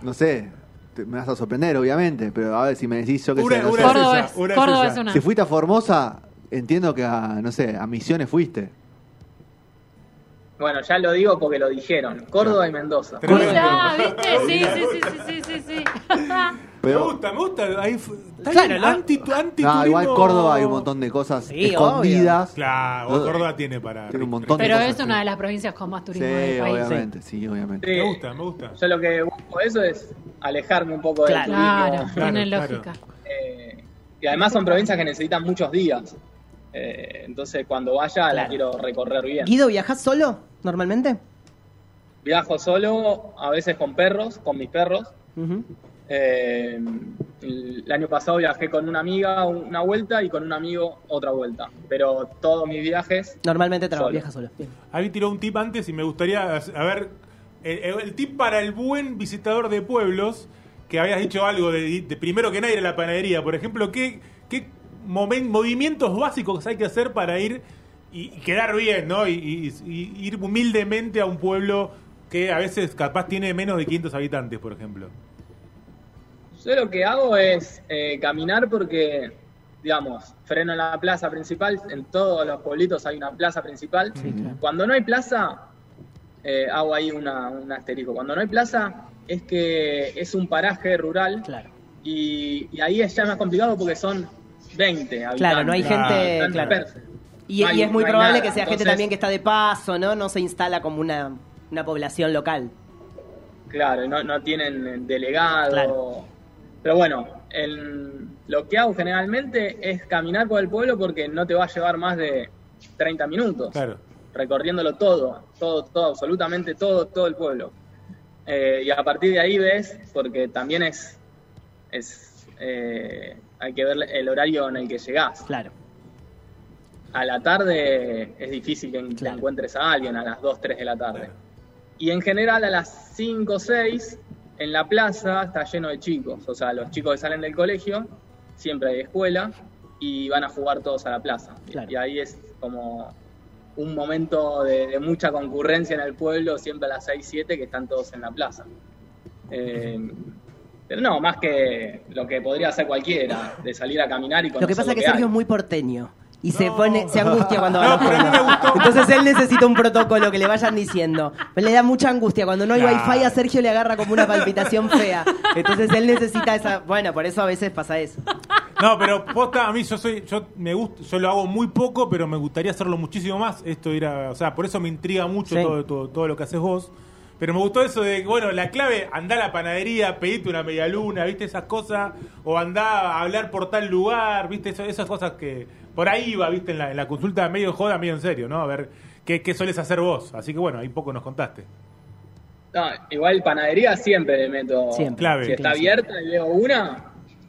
no 0.01 0.13
sé, 0.13 0.51
te- 0.93 1.05
me 1.05 1.17
vas 1.19 1.27
a 1.29 1.35
sorprender, 1.35 1.77
obviamente, 1.77 2.31
pero 2.31 2.55
a 2.57 2.65
ver 2.65 2.75
si 2.75 2.87
me 2.87 2.97
decís 2.97 3.25
yo 3.25 3.35
que 3.35 3.41
sé, 3.43 3.63
no 3.63 3.69
una 3.69 3.77
sé. 3.77 3.83
Córdoba 3.83 4.19
esa, 4.19 4.25
es, 4.31 4.35
una 4.37 4.53
es 4.53 4.59
Córdoba 4.59 4.83
esa. 4.85 4.93
es 4.93 4.99
una. 4.99 5.13
Si 5.13 5.21
fuiste 5.21 5.41
a 5.41 5.45
Formosa, 5.45 6.19
entiendo 6.51 6.93
que 6.93 7.03
a, 7.05 7.39
no 7.41 7.51
sé, 7.51 7.75
a 7.79 7.87
Misiones 7.87 8.29
fuiste. 8.29 8.69
Bueno, 10.59 10.81
ya 10.81 10.97
lo 10.99 11.13
digo 11.13 11.39
porque 11.39 11.57
lo 11.57 11.69
dijeron. 11.69 12.25
Córdoba 12.29 12.67
y 12.67 12.71
Mendoza. 12.73 13.19
¿viste? 13.97 14.37
Sí, 14.45 14.59
sí, 14.73 14.85
sí, 14.91 14.99
sí, 15.09 15.19
sí, 15.25 15.41
sí, 15.41 15.63
sí. 15.67 15.83
Pero, 16.81 16.99
me 17.07 17.11
gusta, 17.11 17.31
me 17.33 17.37
gusta. 17.39 17.81
Ahí 17.81 17.97
fu- 17.97 18.13
está 18.37 18.51
Claro, 18.51 18.67
bien, 18.69 18.81
¿no? 18.81 18.87
anti, 18.87 19.21
anti 19.35 19.63
no, 19.63 19.85
igual 19.85 20.07
Córdoba 20.07 20.55
hay 20.55 20.63
un 20.63 20.71
montón 20.71 20.99
de 21.01 21.11
cosas 21.11 21.45
Sí, 21.45 21.65
escondidas. 21.65 22.51
Claro, 22.51 23.09
No, 23.09 23.23
Córdoba 23.25 23.55
tiene 23.55 23.81
para. 23.81 24.09
tiene 24.09 24.23
un 24.23 24.31
montón 24.31 24.57
de 24.57 24.63
Pero 24.63 24.75
cosas, 24.77 24.89
es 24.97 25.03
una 25.03 25.13
sí. 25.15 25.19
de 25.19 25.25
las 25.25 25.35
provincias 25.37 25.73
con 25.73 25.89
más 25.89 25.99
Sí, 26.01 26.05
turismo 26.05 26.27
del 26.27 26.59
país. 26.59 26.73
obviamente, 26.85 27.21
sí, 27.21 27.47
obviamente. 27.47 27.87
Sí, 27.87 27.93
Me 27.97 28.03
gusta, 28.07 28.33
me 28.33 28.43
gusta. 28.43 28.73
Yo 28.75 28.87
lo 28.87 28.99
que 28.99 29.21
busco 29.23 29.59
eso 29.59 29.83
es 29.83 30.09
alejarme 30.41 30.93
un 30.95 31.01
poco 31.01 31.25
del 31.25 31.33
Claro. 31.33 31.51
Claro, 31.51 31.97
turismo. 31.97 32.13
tiene 32.23 32.45
claro. 32.47 32.67
lógica. 32.73 32.93
Eh, 33.25 33.83
y 34.21 34.27
además 34.27 34.53
son 34.53 34.63
provincias 34.65 34.97
que 34.97 35.03
necesitan 35.03 35.43
muchos 35.43 35.69
días. 35.71 36.15
Eh, 36.71 37.23
entonces 37.25 37.65
cuando 37.67 37.95
vaya 37.95 38.31
la 38.31 38.47
quiero 38.47 38.71
recorrer 38.77 39.25
bien. 39.25 39.45
Guido, 39.45 39.67
¿viajás 39.67 39.99
solo 40.01 40.37
normalmente? 40.63 41.17
Viajo 42.23 42.59
solo, 42.59 43.33
a 43.37 43.49
veces 43.49 43.75
con 43.75 43.95
perros, 43.95 44.37
con 44.39 44.57
mis 44.57 44.69
perros. 44.69 45.07
Ujú. 45.35 45.63
Eh, 46.09 46.79
el, 47.41 47.85
año 47.91 48.07
pasado 48.07 48.37
viajé 48.37 48.69
con 48.69 48.89
una 48.89 48.99
amiga 48.99 49.45
una 49.45 49.81
vuelta 49.81 50.21
y 50.23 50.29
con 50.29 50.43
un 50.43 50.51
amigo 50.53 50.99
otra 51.07 51.31
vuelta. 51.31 51.69
Pero 51.87 52.29
todos 52.41 52.67
mis 52.67 52.81
viajes, 52.81 53.37
Normalmente 53.45 53.89
tra- 53.89 53.97
Solo. 53.97 54.09
viaja 54.09 54.31
solo. 54.31 54.49
Bien. 54.57 54.69
Ahí 54.91 55.09
tiró 55.09 55.29
un 55.29 55.39
tip 55.39 55.55
antes 55.57 55.87
y 55.87 55.93
me 55.93 56.03
gustaría 56.03 56.55
a 56.55 56.83
ver 56.83 57.09
el, 57.63 57.99
el 58.01 58.13
tip 58.15 58.35
para 58.37 58.59
el 58.59 58.71
buen 58.71 59.17
visitador 59.17 59.69
de 59.69 59.81
pueblos 59.81 60.49
que 60.89 60.99
habías 60.99 61.19
dicho 61.19 61.45
algo 61.45 61.71
de, 61.71 62.01
de 62.01 62.17
primero 62.17 62.51
que 62.51 62.59
nada 62.61 62.73
ir 62.73 62.79
a 62.79 62.81
la 62.81 62.95
panadería, 62.95 63.43
por 63.43 63.53
ejemplo, 63.53 63.91
¿qué, 63.91 64.21
qué 64.49 64.67
movimientos 65.05 66.17
básicos 66.17 66.65
hay 66.67 66.77
que 66.77 66.85
hacer 66.85 67.13
para 67.13 67.39
ir 67.39 67.61
y, 68.11 68.21
y 68.35 68.39
quedar 68.39 68.75
bien, 68.75 69.07
¿no? 69.07 69.27
Y, 69.27 69.33
y- 69.33 69.73
y 69.85 70.27
ir 70.27 70.37
humildemente 70.37 71.21
a 71.21 71.25
un 71.25 71.37
pueblo 71.37 71.91
que 72.29 72.51
a 72.51 72.57
veces 72.57 72.95
capaz 72.95 73.27
tiene 73.27 73.53
menos 73.53 73.77
de 73.77 73.85
500 73.85 74.13
habitantes, 74.15 74.59
por 74.59 74.73
ejemplo. 74.73 75.09
Yo 76.65 76.75
lo 76.75 76.89
que 76.89 77.05
hago 77.05 77.35
es 77.37 77.81
eh, 77.89 78.19
caminar 78.19 78.69
porque, 78.69 79.31
digamos, 79.83 80.33
freno 80.45 80.71
en 80.73 80.77
la 80.79 80.99
plaza 80.99 81.29
principal. 81.29 81.79
En 81.89 82.05
todos 82.05 82.45
los 82.45 82.61
pueblitos 82.61 83.05
hay 83.05 83.17
una 83.17 83.31
plaza 83.31 83.61
principal. 83.61 84.13
Cuando 84.59 84.85
no 84.87 84.93
hay 84.93 85.01
plaza, 85.01 85.61
eh, 86.43 86.67
hago 86.71 86.93
ahí 86.93 87.11
una, 87.11 87.49
un 87.49 87.71
asterisco. 87.71 88.13
Cuando 88.13 88.35
no 88.35 88.41
hay 88.41 88.47
plaza, 88.47 89.05
es 89.27 89.43
que 89.43 90.09
es 90.19 90.35
un 90.35 90.47
paraje 90.47 90.97
rural. 90.97 91.41
Claro. 91.45 91.69
Y, 92.03 92.67
y 92.71 92.81
ahí 92.81 93.01
es 93.01 93.15
ya 93.15 93.25
más 93.25 93.35
complicado 93.37 93.77
porque 93.77 93.95
son 93.95 94.27
20 94.75 95.25
habitantes. 95.25 95.37
Claro, 95.39 95.63
no 95.65 95.73
hay 95.73 95.83
gente. 95.83 96.47
Claro. 96.51 96.85
Y, 97.47 97.61
No 97.63 97.67
hay- 97.67 97.79
y 97.79 97.81
es 97.83 97.91
muy 97.91 98.03
no 98.03 98.09
probable 98.09 98.39
nada. 98.39 98.43
que 98.43 98.51
sea 98.51 98.65
gente 98.65 98.85
también 98.85 99.09
que 99.09 99.15
está 99.15 99.27
de 99.27 99.39
paso, 99.39 99.97
¿no? 99.97 100.15
No 100.15 100.29
se 100.29 100.39
instala 100.39 100.81
como 100.81 101.01
una, 101.01 101.31
una 101.71 101.83
población 101.83 102.31
local. 102.31 102.69
Claro, 103.69 104.07
no, 104.07 104.23
no 104.23 104.41
tienen 104.41 105.05
delegado. 105.07 105.71
Claro. 105.71 106.25
Pero 106.81 106.95
bueno, 106.95 107.27
el- 107.49 108.27
lo 108.47 108.67
que 108.67 108.77
hago 108.77 108.93
generalmente 108.93 109.77
es 109.81 110.05
caminar 110.05 110.47
por 110.47 110.59
el 110.61 110.69
pueblo 110.69 110.97
porque 110.97 111.27
no 111.27 111.45
te 111.45 111.53
va 111.53 111.65
a 111.65 111.67
llevar 111.67 111.97
más 111.97 112.17
de 112.17 112.49
30 112.97 113.27
minutos. 113.27 113.71
Claro. 113.71 113.97
Recorriéndolo 114.33 114.95
todo, 114.95 115.43
todo, 115.59 115.83
todo, 115.85 116.05
absolutamente 116.11 116.75
todo, 116.75 117.07
todo 117.07 117.27
el 117.27 117.35
pueblo. 117.35 117.71
Eh, 118.45 118.83
y 118.85 118.89
a 118.91 119.03
partir 119.03 119.33
de 119.33 119.39
ahí 119.39 119.57
ves, 119.57 119.99
porque 120.13 120.47
también 120.47 120.83
es, 120.83 121.17
es 121.91 122.47
eh, 122.59 123.37
hay 123.59 123.73
que 123.73 123.83
ver 123.85 123.97
el 124.11 124.29
horario 124.29 124.69
en 124.69 124.77
el 124.77 124.87
que 124.87 124.97
llegás. 124.97 125.41
Claro. 125.43 125.71
A 127.13 127.25
la 127.25 127.39
tarde 127.41 128.33
es 128.37 128.51
difícil 128.51 128.91
que 128.91 129.15
Claro. 129.15 129.37
encuentres 129.37 129.75
a 129.75 129.91
alguien 129.91 130.15
a 130.15 130.23
las 130.23 130.41
2, 130.41 130.61
3 130.61 130.77
de 130.77 130.85
la 130.85 130.95
tarde. 130.95 131.29
Y 131.97 132.11
en 132.11 132.21
general 132.21 132.63
a 132.63 132.69
las 132.69 133.11
5 133.15 133.53
o 133.55 133.59
6 133.59 134.17
en 134.59 134.71
la 134.71 134.87
plaza 134.87 135.43
está 135.43 135.63
lleno 135.63 135.89
de 135.89 135.99
chicos. 135.99 136.47
O 136.47 136.53
sea, 136.53 136.73
los 136.73 136.91
chicos 136.91 137.13
que 137.13 137.17
salen 137.17 137.41
del 137.41 137.55
colegio, 137.55 138.07
siempre 138.55 138.89
hay 138.91 138.99
escuela 139.01 139.51
y 139.99 140.29
van 140.29 140.43
a 140.43 140.49
jugar 140.49 140.81
todos 140.81 141.05
a 141.05 141.11
la 141.11 141.21
plaza. 141.21 141.55
Claro. 141.71 141.89
Y 141.89 141.95
ahí 141.95 142.19
es 142.19 142.39
como 142.59 143.13
un 143.77 143.95
momento 143.95 144.63
de, 144.63 144.87
de 144.87 144.99
mucha 144.99 145.31
concurrencia 145.31 145.95
en 145.95 146.01
el 146.01 146.13
pueblo, 146.13 146.57
siempre 146.57 146.87
a 146.87 146.95
las 146.95 147.05
6, 147.05 147.25
7 147.25 147.57
que 147.57 147.63
están 147.63 147.87
todos 147.87 148.13
en 148.13 148.21
la 148.21 148.31
plaza. 148.31 148.65
Eh, 149.51 150.11
pero 150.87 151.01
no, 151.01 151.19
más 151.19 151.37
que 151.37 152.01
lo 152.09 152.25
que 152.25 152.41
podría 152.41 152.69
hacer 152.69 152.87
cualquiera, 152.87 153.55
de 153.63 153.73
salir 153.73 154.01
a 154.01 154.09
caminar 154.09 154.43
y 154.43 154.49
Lo 154.49 154.53
que 154.55 154.59
conocer 154.65 154.75
pasa 154.75 154.91
es 154.91 154.95
que 154.95 155.01
hay. 155.01 155.11
Sergio 155.11 155.27
es 155.27 155.31
muy 155.31 155.45
porteño. 155.45 156.11
Y 156.41 156.51
se 156.53 156.71
pone, 156.71 157.09
se 157.09 157.19
angustia 157.19 157.59
cuando 157.59 157.79
va 157.79 157.87
No, 157.89 157.99
pero 157.99 158.15
a 158.15 158.23
mí 158.23 158.29
me 158.31 158.39
gustó. 158.39 158.73
Entonces 158.75 159.09
él 159.09 159.25
necesita 159.25 159.65
un 159.65 159.73
protocolo 159.73 160.31
que 160.31 160.37
le 160.37 160.47
vayan 160.47 160.73
diciendo. 160.73 161.33
Pero 161.53 161.67
le 161.67 161.73
da 161.73 161.83
mucha 161.83 162.09
angustia. 162.09 162.45
Cuando 162.45 162.65
no 162.65 162.75
hay 162.75 162.81
Claro. 162.81 162.95
wifi 163.11 163.23
a 163.25 163.29
Sergio 163.29 163.61
le 163.61 163.69
agarra 163.69 163.97
como 163.97 164.13
una 164.13 164.25
palpitación 164.25 164.89
fea. 164.89 165.25
Entonces 165.55 165.89
él 165.91 166.07
necesita 166.07 166.55
esa. 166.55 166.79
Bueno, 166.79 167.13
por 167.13 167.25
eso 167.25 167.41
a 167.41 167.45
veces 167.45 167.71
pasa 167.71 167.99
eso. 167.99 168.21
No, 168.81 168.97
pero 168.97 169.25
posta, 169.25 169.67
a 169.67 169.73
mí 169.73 169.83
yo 169.83 169.97
soy, 169.97 170.23
yo 170.25 170.47
me 170.55 170.73
gusta, 170.73 171.03
yo 171.03 171.19
lo 171.19 171.27
hago 171.29 171.45
muy 171.45 171.67
poco, 171.67 172.09
pero 172.09 172.25
me 172.25 172.37
gustaría 172.37 172.71
hacerlo 172.71 172.95
muchísimo 172.97 173.37
más. 173.37 173.61
Esto 173.65 173.93
ir 173.93 174.05
a- 174.05 174.29
o 174.31 174.35
sea, 174.35 174.55
por 174.55 174.65
eso 174.65 174.79
me 174.79 174.87
intriga 174.87 175.27
mucho 175.27 175.55
Sí. 175.57 175.61
todo, 175.61 175.83
todo, 175.83 176.07
todo 176.07 176.27
lo 176.29 176.37
que 176.37 176.43
haces 176.43 176.59
vos. 176.61 176.89
Pero 177.37 177.53
me 177.53 177.59
gustó 177.59 177.81
eso 177.81 178.01
de, 178.01 178.23
bueno, 178.25 178.51
la 178.53 178.69
clave, 178.69 179.09
andá 179.11 179.35
a 179.35 179.39
la 179.39 179.51
panadería, 179.51 180.19
pedite 180.19 180.49
una 180.49 180.63
media 180.63 180.87
luna, 180.87 181.25
viste 181.25 181.43
esas 181.45 181.63
cosas, 181.63 182.13
o 182.45 182.57
andá 182.57 182.83
a 183.11 183.21
hablar 183.21 183.49
por 183.51 183.69
tal 183.69 183.87
lugar, 183.87 184.47
viste 184.47 184.69
Eso- 184.69 184.83
esas 184.83 185.05
cosas 185.05 185.31
que 185.31 185.67
por 185.99 186.07
ahí 186.07 186.33
va, 186.33 186.49
viste, 186.49 186.71
en 186.71 186.77
la, 186.77 186.91
en 186.91 186.95
la 186.95 187.09
consulta 187.09 187.49
medio 187.49 187.73
joda, 187.73 187.97
medio 187.97 188.13
en 188.13 188.21
serio, 188.21 188.47
¿no? 188.47 188.61
A 188.61 188.65
ver 188.65 188.89
qué, 189.25 189.41
qué 189.41 189.53
sueles 189.53 189.77
hacer 189.77 189.99
vos. 189.99 190.33
Así 190.33 190.53
que 190.53 190.59
bueno, 190.59 190.79
ahí 190.79 190.87
poco 190.87 191.11
nos 191.11 191.21
contaste. 191.21 191.65
No, 192.73 192.83
igual 193.09 193.43
panadería 193.43 193.97
siempre 193.97 194.37
le 194.37 194.47
meto. 194.47 194.93
Siempre. 194.93 195.17
Clave. 195.17 195.45
Si 195.47 195.51
está 195.51 195.71
abierta 195.71 196.13
y 196.21 196.29
veo 196.29 196.45
una, 196.45 197.03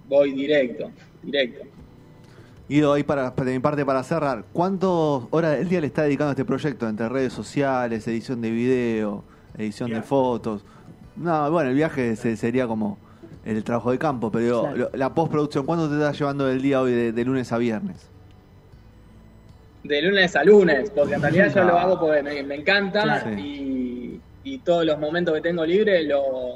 voy 0.09 0.33
directo, 0.33 0.91
directo. 1.23 1.65
Guido, 2.69 2.93
ahí 2.93 3.05
para, 3.05 3.31
de 3.31 3.53
mi 3.53 3.61
parte 3.61 3.85
para 3.87 4.03
cerrar, 4.03 4.43
¿cuántas 4.53 4.89
horas 5.31 5.57
del 5.59 5.69
día 5.69 5.81
le 5.81 5.87
está 5.87 6.03
dedicando 6.03 6.31
a 6.31 6.33
este 6.33 6.45
proyecto? 6.45 6.89
Entre 6.89 7.09
redes 7.09 7.33
sociales, 7.33 8.09
edición 8.09 8.41
de 8.41 8.51
video, 8.51 9.23
edición 9.57 9.91
de 9.93 10.03
fotos. 10.03 10.65
No, 11.15 11.49
bueno, 11.53 11.71
el 11.71 11.77
viaje 11.77 12.17
se- 12.17 12.37
sería 12.37 12.67
como 12.67 12.99
el 13.45 13.63
trabajo 13.63 13.93
de 13.93 13.99
campo, 14.01 14.33
pero 14.33 14.45
digo, 14.45 14.61
Claro. 14.63 14.77
lo- 14.77 14.91
la 14.99 15.15
postproducción, 15.15 15.65
¿cuánto 15.67 15.89
te 15.89 15.95
está 15.95 16.11
llevando 16.11 16.47
del 16.47 16.61
día 16.61 16.81
hoy 16.81 16.91
de, 16.91 17.13
de 17.13 17.25
lunes 17.25 17.53
a 17.53 17.59
viernes? 17.59 18.10
De 19.83 20.03
lunes 20.03 20.37
a 20.37 20.45
lunes, 20.45 20.91
porque 20.91 21.15
en 21.15 21.23
realidad 21.23 21.55
yo 21.55 21.65
lo 21.65 21.79
hago 21.79 22.01
porque 22.01 22.23
me, 22.23 22.43
me 22.43 22.55
encanta 22.57 23.25
y, 23.39 24.21
y 24.45 24.59
todos 24.59 24.85
los 24.85 24.99
momentos 24.99 25.35
que 25.35 25.41
tengo 25.41 25.65
libre 25.65 26.03
lo, 26.03 26.53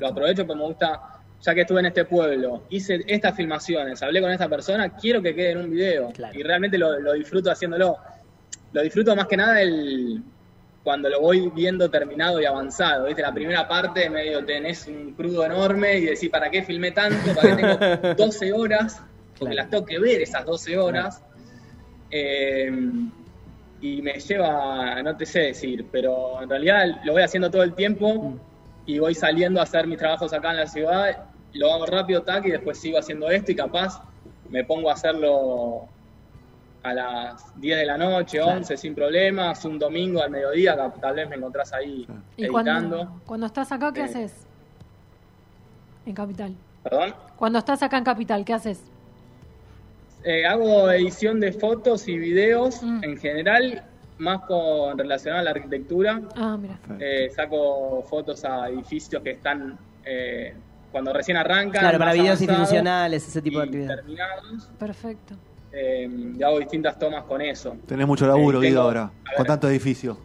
Lo 0.00 0.08
aprovecho 0.08 0.46
porque 0.46 0.60
me 0.60 0.66
gusta. 0.68 1.00
Ya 1.40 1.54
que 1.54 1.60
estuve 1.60 1.78
en 1.78 1.86
este 1.86 2.04
pueblo, 2.04 2.64
hice 2.68 3.00
estas 3.06 3.36
filmaciones, 3.36 4.02
hablé 4.02 4.20
con 4.20 4.30
esta 4.32 4.48
persona, 4.48 4.88
quiero 4.96 5.22
que 5.22 5.36
quede 5.36 5.52
en 5.52 5.58
un 5.58 5.70
video. 5.70 6.10
Claro. 6.12 6.36
Y 6.36 6.42
realmente 6.42 6.76
lo, 6.76 6.98
lo 6.98 7.12
disfruto 7.12 7.48
haciéndolo. 7.50 7.96
Lo 8.72 8.82
disfruto 8.82 9.14
más 9.14 9.28
que 9.28 9.36
nada 9.36 9.62
el 9.62 10.20
cuando 10.82 11.08
lo 11.08 11.20
voy 11.20 11.48
viendo 11.54 11.88
terminado 11.90 12.40
y 12.40 12.44
avanzado. 12.44 13.06
¿Viste? 13.06 13.22
La 13.22 13.32
primera 13.32 13.68
parte 13.68 14.10
medio 14.10 14.44
tenés 14.44 14.88
un 14.88 15.12
crudo 15.14 15.44
enorme 15.44 15.98
y 15.98 16.06
decís, 16.06 16.28
¿para 16.28 16.50
qué 16.50 16.62
filmé 16.64 16.90
tanto? 16.90 17.32
¿Para 17.34 17.56
qué 17.56 17.62
tengo 17.62 18.14
12 18.18 18.52
horas? 18.52 19.00
Porque 19.38 19.54
Claro. 19.54 19.56
las 19.56 19.70
tengo 19.70 19.84
que 19.84 19.98
ver 20.00 20.20
esas 20.22 20.44
12 20.44 20.76
horas. 20.76 21.22
Eh, 22.10 22.70
y 23.80 24.02
me 24.02 24.14
lleva, 24.14 25.00
no 25.02 25.16
te 25.16 25.24
sé 25.24 25.40
decir, 25.40 25.86
pero 25.92 26.42
en 26.42 26.48
realidad 26.48 27.00
lo 27.04 27.12
voy 27.12 27.22
haciendo 27.22 27.50
todo 27.50 27.62
el 27.62 27.74
tiempo 27.74 28.34
y 28.86 28.98
voy 28.98 29.14
saliendo 29.14 29.60
a 29.60 29.62
hacer 29.64 29.86
mis 29.86 29.98
trabajos 29.98 30.32
acá 30.32 30.50
en 30.50 30.56
la 30.56 30.66
ciudad, 30.66 31.24
lo 31.52 31.72
hago 31.72 31.86
rápido, 31.86 32.22
tac, 32.22 32.44
y 32.46 32.50
después 32.50 32.78
sigo 32.78 32.98
haciendo 32.98 33.30
esto 33.30 33.52
y 33.52 33.54
capaz 33.54 34.02
me 34.50 34.64
pongo 34.64 34.90
a 34.90 34.94
hacerlo 34.94 35.86
a 36.82 36.92
las 36.94 37.60
10 37.60 37.78
de 37.78 37.86
la 37.86 37.98
noche, 37.98 38.40
11, 38.40 38.76
sin 38.76 38.94
problemas, 38.94 39.64
un 39.64 39.78
domingo 39.78 40.22
al 40.22 40.30
mediodía, 40.30 40.76
tal 41.00 41.14
vez 41.14 41.28
me 41.28 41.36
encontrás 41.36 41.72
ahí 41.72 42.06
¿Y 42.36 42.44
editando. 42.46 42.50
cuando, 42.96 43.20
cuando 43.26 43.46
estás 43.46 43.70
acá, 43.72 43.92
qué 43.92 44.00
Eh. 44.00 44.04
haces? 44.04 44.46
En 46.06 46.14
Capital. 46.14 46.54
¿Perdón? 46.82 47.14
Cuando 47.36 47.58
estás 47.58 47.82
acá 47.82 47.98
en 47.98 48.04
Capital, 48.04 48.44
¿qué 48.44 48.54
haces? 48.54 48.82
Eh, 50.30 50.44
hago 50.44 50.90
edición 50.92 51.40
de 51.40 51.52
fotos 51.52 52.06
y 52.06 52.18
videos 52.18 52.82
Mm. 52.82 53.02
en 53.02 53.16
general, 53.16 53.82
más 54.18 54.40
con 54.42 54.98
relacionado 54.98 55.40
a 55.40 55.44
la 55.44 55.50
arquitectura. 55.52 56.20
Ah, 56.36 56.58
mira. 56.60 56.78
Eh, 57.00 57.30
saco 57.34 58.02
fotos 58.02 58.44
a 58.44 58.68
edificios 58.68 59.22
que 59.22 59.30
están 59.30 59.78
eh, 60.04 60.52
cuando 60.92 61.14
recién 61.14 61.38
arrancan. 61.38 61.80
Claro, 61.80 61.98
para 61.98 62.12
videos 62.12 62.42
institucionales, 62.42 63.26
ese 63.26 63.40
tipo 63.40 63.58
de 63.60 63.64
actividades. 63.64 63.96
terminados. 64.04 64.70
Perfecto. 64.78 65.34
Eh, 65.72 66.10
y 66.38 66.42
hago 66.42 66.58
distintas 66.58 66.98
tomas 66.98 67.24
con 67.24 67.40
eso. 67.40 67.76
Tenés 67.86 68.06
mucho 68.06 68.26
laburo, 68.26 68.62
Eh, 68.62 68.66
Guido, 68.68 68.82
ahora, 68.82 69.10
con 69.34 69.46
tanto 69.46 69.66
edificio. 69.70 70.18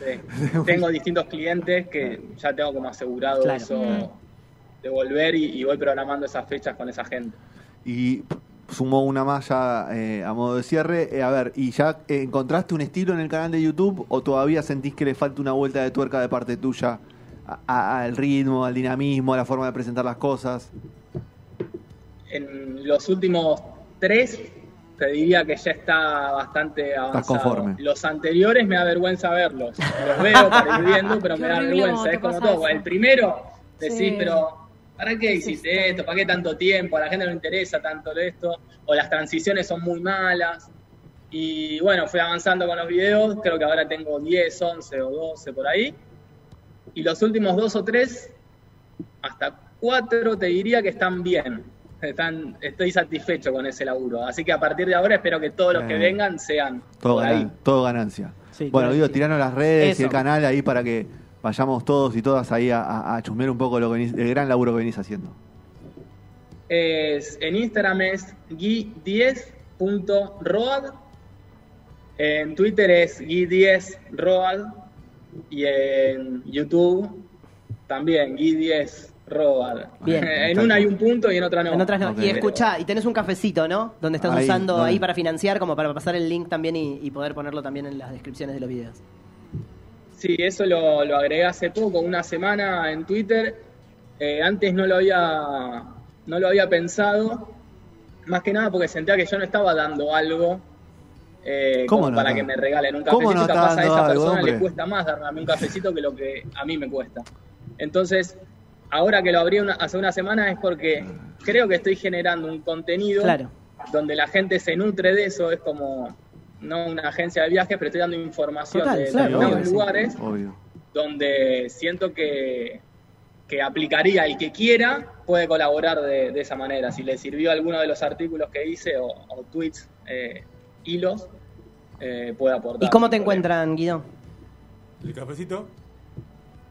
Sí. 0.00 0.20
Tengo 0.66 0.88
distintos 0.88 1.24
clientes 1.26 1.86
que 1.88 2.20
ya 2.36 2.52
tengo 2.54 2.74
como 2.74 2.88
asegurado 2.90 3.42
Claro. 3.42 3.56
eso 3.56 3.76
Mm. 3.78 4.82
de 4.82 4.88
volver 4.90 5.34
y, 5.34 5.44
y 5.60 5.64
voy 5.64 5.78
programando 5.78 6.26
esas 6.26 6.46
fechas 6.46 6.76
con 6.76 6.88
esa 6.90 7.04
gente. 7.04 7.36
Y 7.84 8.22
sumó 8.68 9.04
una 9.04 9.24
más 9.24 9.48
ya 9.48 9.88
eh, 9.92 10.24
a 10.24 10.32
modo 10.32 10.56
de 10.56 10.62
cierre. 10.62 11.08
Eh, 11.16 11.22
a 11.22 11.30
ver, 11.30 11.52
¿y 11.56 11.70
ya 11.72 11.98
encontraste 12.08 12.74
un 12.74 12.80
estilo 12.80 13.12
en 13.12 13.20
el 13.20 13.28
canal 13.28 13.50
de 13.52 13.60
YouTube 13.62 14.06
o 14.08 14.22
todavía 14.22 14.62
sentís 14.62 14.94
que 14.94 15.04
le 15.04 15.14
falta 15.14 15.40
una 15.42 15.52
vuelta 15.52 15.82
de 15.82 15.90
tuerca 15.90 16.20
de 16.20 16.28
parte 16.28 16.56
tuya 16.56 16.98
a- 17.46 17.58
a- 17.66 18.02
al 18.02 18.16
ritmo, 18.16 18.64
al 18.64 18.72
dinamismo, 18.74 19.34
a 19.34 19.36
la 19.36 19.44
forma 19.44 19.66
de 19.66 19.72
presentar 19.72 20.04
las 20.04 20.16
cosas? 20.16 20.70
En 22.30 22.86
los 22.86 23.08
últimos 23.08 23.60
tres 23.98 24.40
te 24.98 25.06
diría 25.10 25.44
que 25.44 25.56
ya 25.56 25.72
está 25.72 26.30
bastante 26.32 26.96
avanzado. 26.96 27.26
conforme. 27.26 27.74
Los 27.78 28.04
anteriores 28.04 28.66
me 28.66 28.76
da 28.76 28.84
vergüenza 28.84 29.30
verlos. 29.30 29.76
Los 29.78 30.22
veo 30.22 30.48
para 30.48 30.78
ir 30.78 30.84
viendo, 30.86 31.18
pero 31.20 31.34
Qué 31.36 31.42
me 31.42 31.48
da 31.48 31.56
horrible 31.58 31.76
vergüenza. 31.82 32.10
Es 32.12 32.18
como 32.20 32.40
todo. 32.40 32.52
eso. 32.52 32.68
El 32.68 32.82
primero 32.82 33.42
decís, 33.80 33.98
Sí. 33.98 34.14
pero 34.16 34.48
¿para 35.02 35.18
qué 35.18 35.32
es 35.32 35.38
hiciste 35.40 35.70
esto? 35.72 35.90
esto? 35.90 36.04
¿Para 36.04 36.16
qué 36.16 36.26
tanto 36.26 36.56
tiempo? 36.56 36.96
A 36.96 37.00
la 37.00 37.08
gente 37.08 37.24
no 37.24 37.30
le 37.30 37.36
interesa 37.36 37.80
tanto 37.80 38.12
esto. 38.16 38.56
O 38.86 38.94
las 38.94 39.10
transiciones 39.10 39.66
son 39.66 39.82
muy 39.82 40.00
malas. 40.00 40.70
Y 41.30 41.80
bueno, 41.80 42.06
fui 42.06 42.20
avanzando 42.20 42.66
con 42.66 42.76
los 42.76 42.86
videos, 42.86 43.36
creo 43.42 43.58
que 43.58 43.64
ahora 43.64 43.88
tengo 43.88 44.20
10, 44.20 44.62
11 44.62 45.02
o 45.02 45.10
12 45.10 45.52
por 45.52 45.66
ahí. 45.66 45.94
Y 46.94 47.02
los 47.02 47.22
últimos 47.22 47.56
dos 47.56 47.74
o 47.74 47.82
tres, 47.82 48.30
hasta 49.22 49.58
cuatro 49.80 50.36
te 50.36 50.46
diría 50.46 50.82
que 50.82 50.90
están 50.90 51.22
bien. 51.22 51.64
Están, 52.02 52.58
estoy 52.60 52.90
satisfecho 52.90 53.52
con 53.52 53.64
ese 53.66 53.84
laburo. 53.84 54.24
Así 54.24 54.44
que 54.44 54.52
a 54.52 54.60
partir 54.60 54.86
de 54.88 54.94
ahora 54.94 55.14
espero 55.14 55.40
que 55.40 55.50
todos 55.50 55.74
los 55.74 55.84
que 55.84 55.94
vengan 55.94 56.38
sean 56.38 56.82
Todo, 57.00 57.14
por 57.14 57.24
ahí. 57.24 57.48
todo 57.62 57.84
ganancia. 57.84 58.34
Sí, 58.50 58.64
bueno, 58.64 58.88
claro 58.88 58.94
digo, 58.94 59.06
sí. 59.06 59.12
tiranos 59.12 59.38
las 59.38 59.54
redes 59.54 59.98
y 60.00 60.02
el 60.02 60.10
canal 60.10 60.44
ahí 60.44 60.60
para 60.60 60.82
que 60.82 61.06
vayamos 61.42 61.84
todos 61.84 62.16
y 62.16 62.22
todas 62.22 62.50
ahí 62.52 62.70
a, 62.70 63.16
a, 63.16 63.22
chusmear 63.22 63.50
un 63.50 63.58
poco 63.58 63.78
lo 63.80 63.92
que 63.92 63.98
venís- 63.98 64.16
el 64.18 64.28
gran 64.30 64.48
laburo 64.48 64.72
que 64.72 64.78
venís 64.78 64.96
haciendo. 64.98 65.28
Es, 66.68 67.36
en 67.40 67.56
Instagram 67.56 68.00
es 68.02 68.34
gui10.road. 68.50 70.92
En 72.18 72.54
Twitter 72.54 72.90
es 72.90 73.20
gui10road. 73.20 74.72
Y 75.50 75.64
en 75.64 76.42
YouTube 76.44 77.08
también 77.86 78.36
gui10road. 78.36 79.86
Bien. 80.00 80.24
en 80.28 80.58
una 80.60 80.74
hay 80.76 80.84
un 80.86 80.96
punto 80.96 81.32
y 81.32 81.36
en 81.38 81.44
otra 81.44 81.62
no. 81.64 81.72
En 81.72 81.80
otras 81.80 82.00
no. 82.00 82.10
Ok. 82.10 82.18
Y 82.20 82.28
escucha, 82.28 82.78
y 82.78 82.84
tenés 82.84 83.04
un 83.06 83.12
cafecito, 83.14 83.66
¿no? 83.66 83.94
Donde 84.00 84.16
estás 84.16 84.36
Ahí, 84.36 84.44
usando 84.44 84.74
¿dónde? 84.76 84.90
ahí 84.90 84.98
para 84.98 85.14
financiar, 85.14 85.58
como 85.58 85.74
para 85.74 85.92
pasar 85.94 86.14
el 86.16 86.28
link 86.28 86.48
también 86.48 86.76
y, 86.76 87.00
y 87.02 87.10
poder 87.10 87.34
ponerlo 87.34 87.62
también 87.62 87.86
en 87.86 87.96
las 87.98 88.12
descripciones 88.12 88.54
de 88.54 88.60
los 88.60 88.68
videos. 88.68 88.98
Sí, 90.22 90.36
eso 90.38 90.64
lo, 90.64 91.04
lo 91.04 91.16
agregué 91.16 91.44
hace 91.44 91.70
poco, 91.72 91.98
una 91.98 92.22
semana 92.22 92.92
en 92.92 93.04
Twitter. 93.04 93.56
Eh, 94.20 94.40
antes 94.40 94.72
no 94.72 94.86
lo 94.86 94.94
había 94.94 95.82
no 96.26 96.38
lo 96.38 96.46
había 96.46 96.68
pensado, 96.68 97.48
más 98.26 98.40
que 98.44 98.52
nada 98.52 98.70
porque 98.70 98.86
sentía 98.86 99.16
que 99.16 99.26
yo 99.26 99.36
no 99.36 99.42
estaba 99.42 99.74
dando 99.74 100.14
algo 100.14 100.60
eh, 101.44 101.86
¿Cómo 101.88 102.02
como 102.02 102.10
no 102.12 102.16
para 102.16 102.28
está? 102.30 102.36
que 102.40 102.46
me 102.46 102.54
regalen 102.54 102.94
un 102.94 103.02
¿Cómo 103.02 103.30
cafecito. 103.30 103.40
no 103.40 103.46
Capaz 103.48 103.76
a 103.78 103.82
esa 103.84 104.06
persona 104.06 104.42
le 104.42 104.58
cuesta 104.60 104.86
más 104.86 105.04
darme 105.06 105.40
un 105.40 105.46
cafecito 105.46 105.92
que 105.92 106.00
lo 106.00 106.14
que 106.14 106.46
a 106.54 106.64
mí 106.64 106.78
me 106.78 106.88
cuesta. 106.88 107.22
Entonces, 107.78 108.38
ahora 108.90 109.24
que 109.24 109.32
lo 109.32 109.40
abrí 109.40 109.58
una- 109.58 109.72
hace 109.74 109.98
una 109.98 110.12
semana 110.12 110.52
es 110.52 110.58
porque 110.60 111.04
creo 111.44 111.66
que 111.66 111.74
estoy 111.74 111.96
generando 111.96 112.46
un 112.46 112.60
contenido 112.60 113.24
Claro. 113.24 113.50
donde 113.92 114.14
la 114.14 114.28
gente 114.28 114.60
se 114.60 114.76
nutre 114.76 115.16
de 115.16 115.24
eso, 115.24 115.50
es 115.50 115.58
como 115.58 116.16
no 116.62 116.86
una 116.86 117.08
agencia 117.08 117.42
de 117.42 117.50
viajes, 117.50 117.76
pero 117.78 117.88
estoy 117.88 118.00
dando 118.00 118.16
información 118.16 118.84
Total, 118.84 118.98
de 118.98 119.10
claro, 119.10 119.24
determinados 119.24 119.54
obvio, 119.56 119.64
sí. 119.66 119.72
lugares 119.72 120.16
Obvio. 120.20 120.56
donde 120.94 121.66
siento 121.68 122.12
que, 122.14 122.80
que 123.48 123.60
aplicaría 123.62 124.24
el 124.26 124.36
que 124.38 124.52
quiera, 124.52 125.06
puede 125.26 125.46
colaborar 125.48 126.00
de, 126.00 126.30
de 126.32 126.40
esa 126.40 126.56
manera. 126.56 126.90
Si 126.92 127.02
le 127.02 127.18
sirvió 127.18 127.50
alguno 127.50 127.80
de 127.80 127.86
los 127.86 128.02
artículos 128.02 128.48
que 128.50 128.66
hice 128.66 128.96
o, 128.96 129.06
o 129.06 129.42
tweets, 129.50 129.88
eh, 130.06 130.44
hilos, 130.84 131.28
eh, 132.00 132.34
puede 132.38 132.56
aportar. 132.56 132.86
¿Y 132.86 132.90
cómo 132.90 133.08
te 133.10 133.16
encuentran, 133.16 133.76
Guido? 133.76 134.02
¿El 135.04 135.12
cafecito? 135.14 135.68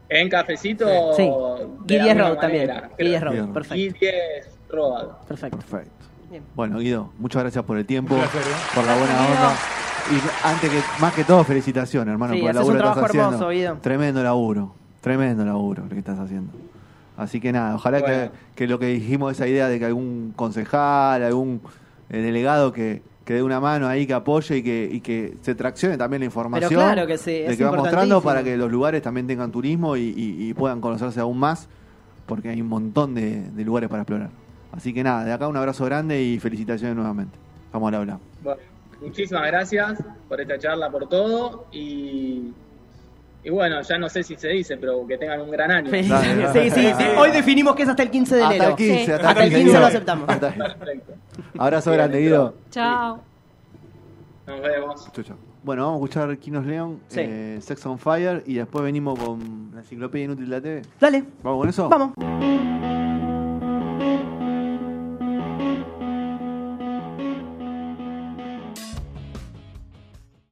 En 0.08 0.28
Cafecito. 0.28 1.14
Sí. 1.14 1.22
de 1.22 1.98
Gui 1.98 2.02
10 2.02 2.02
alguna 2.02 2.28
Road 2.28 2.38
también. 2.38 2.66
manera, 2.66 2.88
Gui 2.88 2.94
creo. 2.96 3.08
10 3.08 3.22
Road, 3.22 3.52
perfecto. 3.54 3.74
Gui 3.76 3.88
10 3.98 4.58
Road. 4.68 5.08
Perfecto. 5.26 5.56
Perfecto. 5.58 6.06
Bien. 6.28 6.44
Bueno, 6.54 6.78
Guido, 6.80 7.12
muchas 7.18 7.42
gracias 7.42 7.64
por 7.64 7.78
el 7.78 7.86
tiempo, 7.86 8.14
¿eh? 8.16 8.20
por 8.74 8.84
la 8.84 8.96
buena 8.96 9.14
Gracias, 9.14 9.38
onda. 9.38 9.81
Y 10.10 10.20
antes 10.46 10.70
que, 10.70 10.82
más 11.00 11.12
que 11.14 11.24
todo, 11.24 11.44
felicitaciones, 11.44 12.12
hermano, 12.12 12.34
Sí, 12.34 12.40
por 12.40 12.50
el 12.50 12.56
laburo 12.56 12.74
un 12.76 12.82
que 12.82 12.88
estás 12.88 13.04
haciendo. 13.04 13.28
hermoso, 13.30 13.48
Guido. 13.50 13.78
Tremendo 13.80 14.22
laburo, 14.22 14.74
tremendo 15.00 15.44
laburo 15.44 15.82
lo 15.84 15.88
que 15.88 15.98
estás 15.98 16.18
haciendo. 16.18 16.52
Así 17.16 17.40
que 17.40 17.52
nada, 17.52 17.74
ojalá 17.76 18.00
Bueno. 18.00 18.30
que, 18.30 18.30
que 18.56 18.66
lo 18.66 18.78
que 18.78 18.86
dijimos, 18.86 19.32
esa 19.32 19.46
idea 19.46 19.68
de 19.68 19.78
que 19.78 19.84
algún 19.84 20.32
concejal, 20.34 21.22
algún 21.22 21.60
eh, 22.10 22.18
delegado 22.18 22.72
que, 22.72 23.02
que 23.24 23.34
dé 23.34 23.42
una 23.42 23.60
mano 23.60 23.86
ahí, 23.86 24.06
que 24.06 24.14
apoye 24.14 24.56
y 24.56 24.62
que, 24.62 24.88
y 24.90 25.00
que 25.00 25.36
se 25.42 25.54
traccione 25.54 25.96
también 25.96 26.20
la 26.20 26.26
información 26.26 26.70
claro 26.70 27.06
que 27.06 27.18
sí, 27.18 27.30
de 27.30 27.46
es 27.52 27.56
que 27.56 27.64
va 27.64 27.72
mostrando 27.72 28.20
para 28.22 28.42
que 28.42 28.56
los 28.56 28.70
lugares 28.70 29.02
también 29.02 29.26
tengan 29.26 29.52
turismo 29.52 29.96
y, 29.96 30.00
y- 30.16 30.48
y 30.48 30.54
puedan 30.54 30.80
conocerse 30.80 31.20
aún 31.20 31.38
más, 31.38 31.68
porque 32.26 32.48
hay 32.48 32.60
un 32.60 32.68
montón 32.68 33.14
de, 33.14 33.50
de 33.50 33.64
lugares 33.64 33.88
para 33.88 34.02
explorar. 34.02 34.30
Así 34.72 34.92
que 34.94 35.04
nada, 35.04 35.24
de 35.24 35.32
acá 35.32 35.46
un 35.48 35.56
abrazo 35.56 35.84
grande 35.84 36.22
y 36.22 36.38
felicitaciones 36.40 36.96
nuevamente. 36.96 37.38
Vamos 37.72 37.88
al 37.88 37.94
habla. 37.96 38.18
Bueno, 38.42 38.60
muchísimas 39.02 39.46
gracias 39.46 39.98
por 40.28 40.40
esta 40.40 40.58
charla, 40.58 40.90
por 40.90 41.08
todo. 41.08 41.66
Y, 41.72 42.52
y 43.44 43.50
bueno, 43.50 43.82
ya 43.82 43.98
no 43.98 44.08
sé 44.08 44.22
si 44.22 44.36
se 44.36 44.48
dice, 44.48 44.76
pero 44.76 45.06
que 45.06 45.18
tengan 45.18 45.40
un 45.40 45.50
gran 45.50 45.70
año. 45.70 45.90
Dale, 45.90 46.08
dale. 46.08 46.70
Sí, 46.70 46.80
sí, 46.80 46.92
sí. 46.96 47.04
Hoy 47.18 47.30
definimos 47.32 47.74
que 47.74 47.82
es 47.82 47.88
hasta 47.88 48.02
el 48.02 48.10
15 48.10 48.36
de 48.36 48.42
Hasta 48.42 48.54
enero. 48.56 48.70
el 48.70 48.76
15, 48.76 49.04
Sí. 49.04 49.10
hasta, 49.12 49.28
Hasta 49.28 49.44
el 49.44 49.48
15 49.50 49.64
Guido. 49.64 49.80
lo 49.80 49.86
aceptamos. 49.86 50.28
Hasta. 50.28 50.50
Perfecto. 50.54 51.12
Abrazo 51.58 51.92
grande. 51.92 52.20
Guido. 52.20 52.54
Chao. 52.70 53.20
Nos 54.46 54.60
vemos. 54.62 55.12
Chau, 55.12 55.24
chau. 55.24 55.36
Bueno, 55.64 55.84
vamos 55.84 56.00
a 56.00 56.04
escuchar 56.04 56.38
Kinos 56.38 56.66
León, 56.66 57.00
Sí. 57.06 57.20
eh, 57.22 57.58
Sex 57.60 57.86
on 57.86 57.96
Fire 57.98 58.42
y 58.46 58.54
después 58.54 58.82
venimos 58.84 59.16
con 59.18 59.70
la 59.72 59.80
enciclopedia 59.80 60.24
inútil 60.24 60.48
de 60.50 60.56
la 60.56 60.60
TV. 60.60 60.82
Dale, 60.98 61.24
¿Vamos 61.42 61.60
con 61.60 61.68
eso? 61.68 61.88
vamos. 61.88 63.01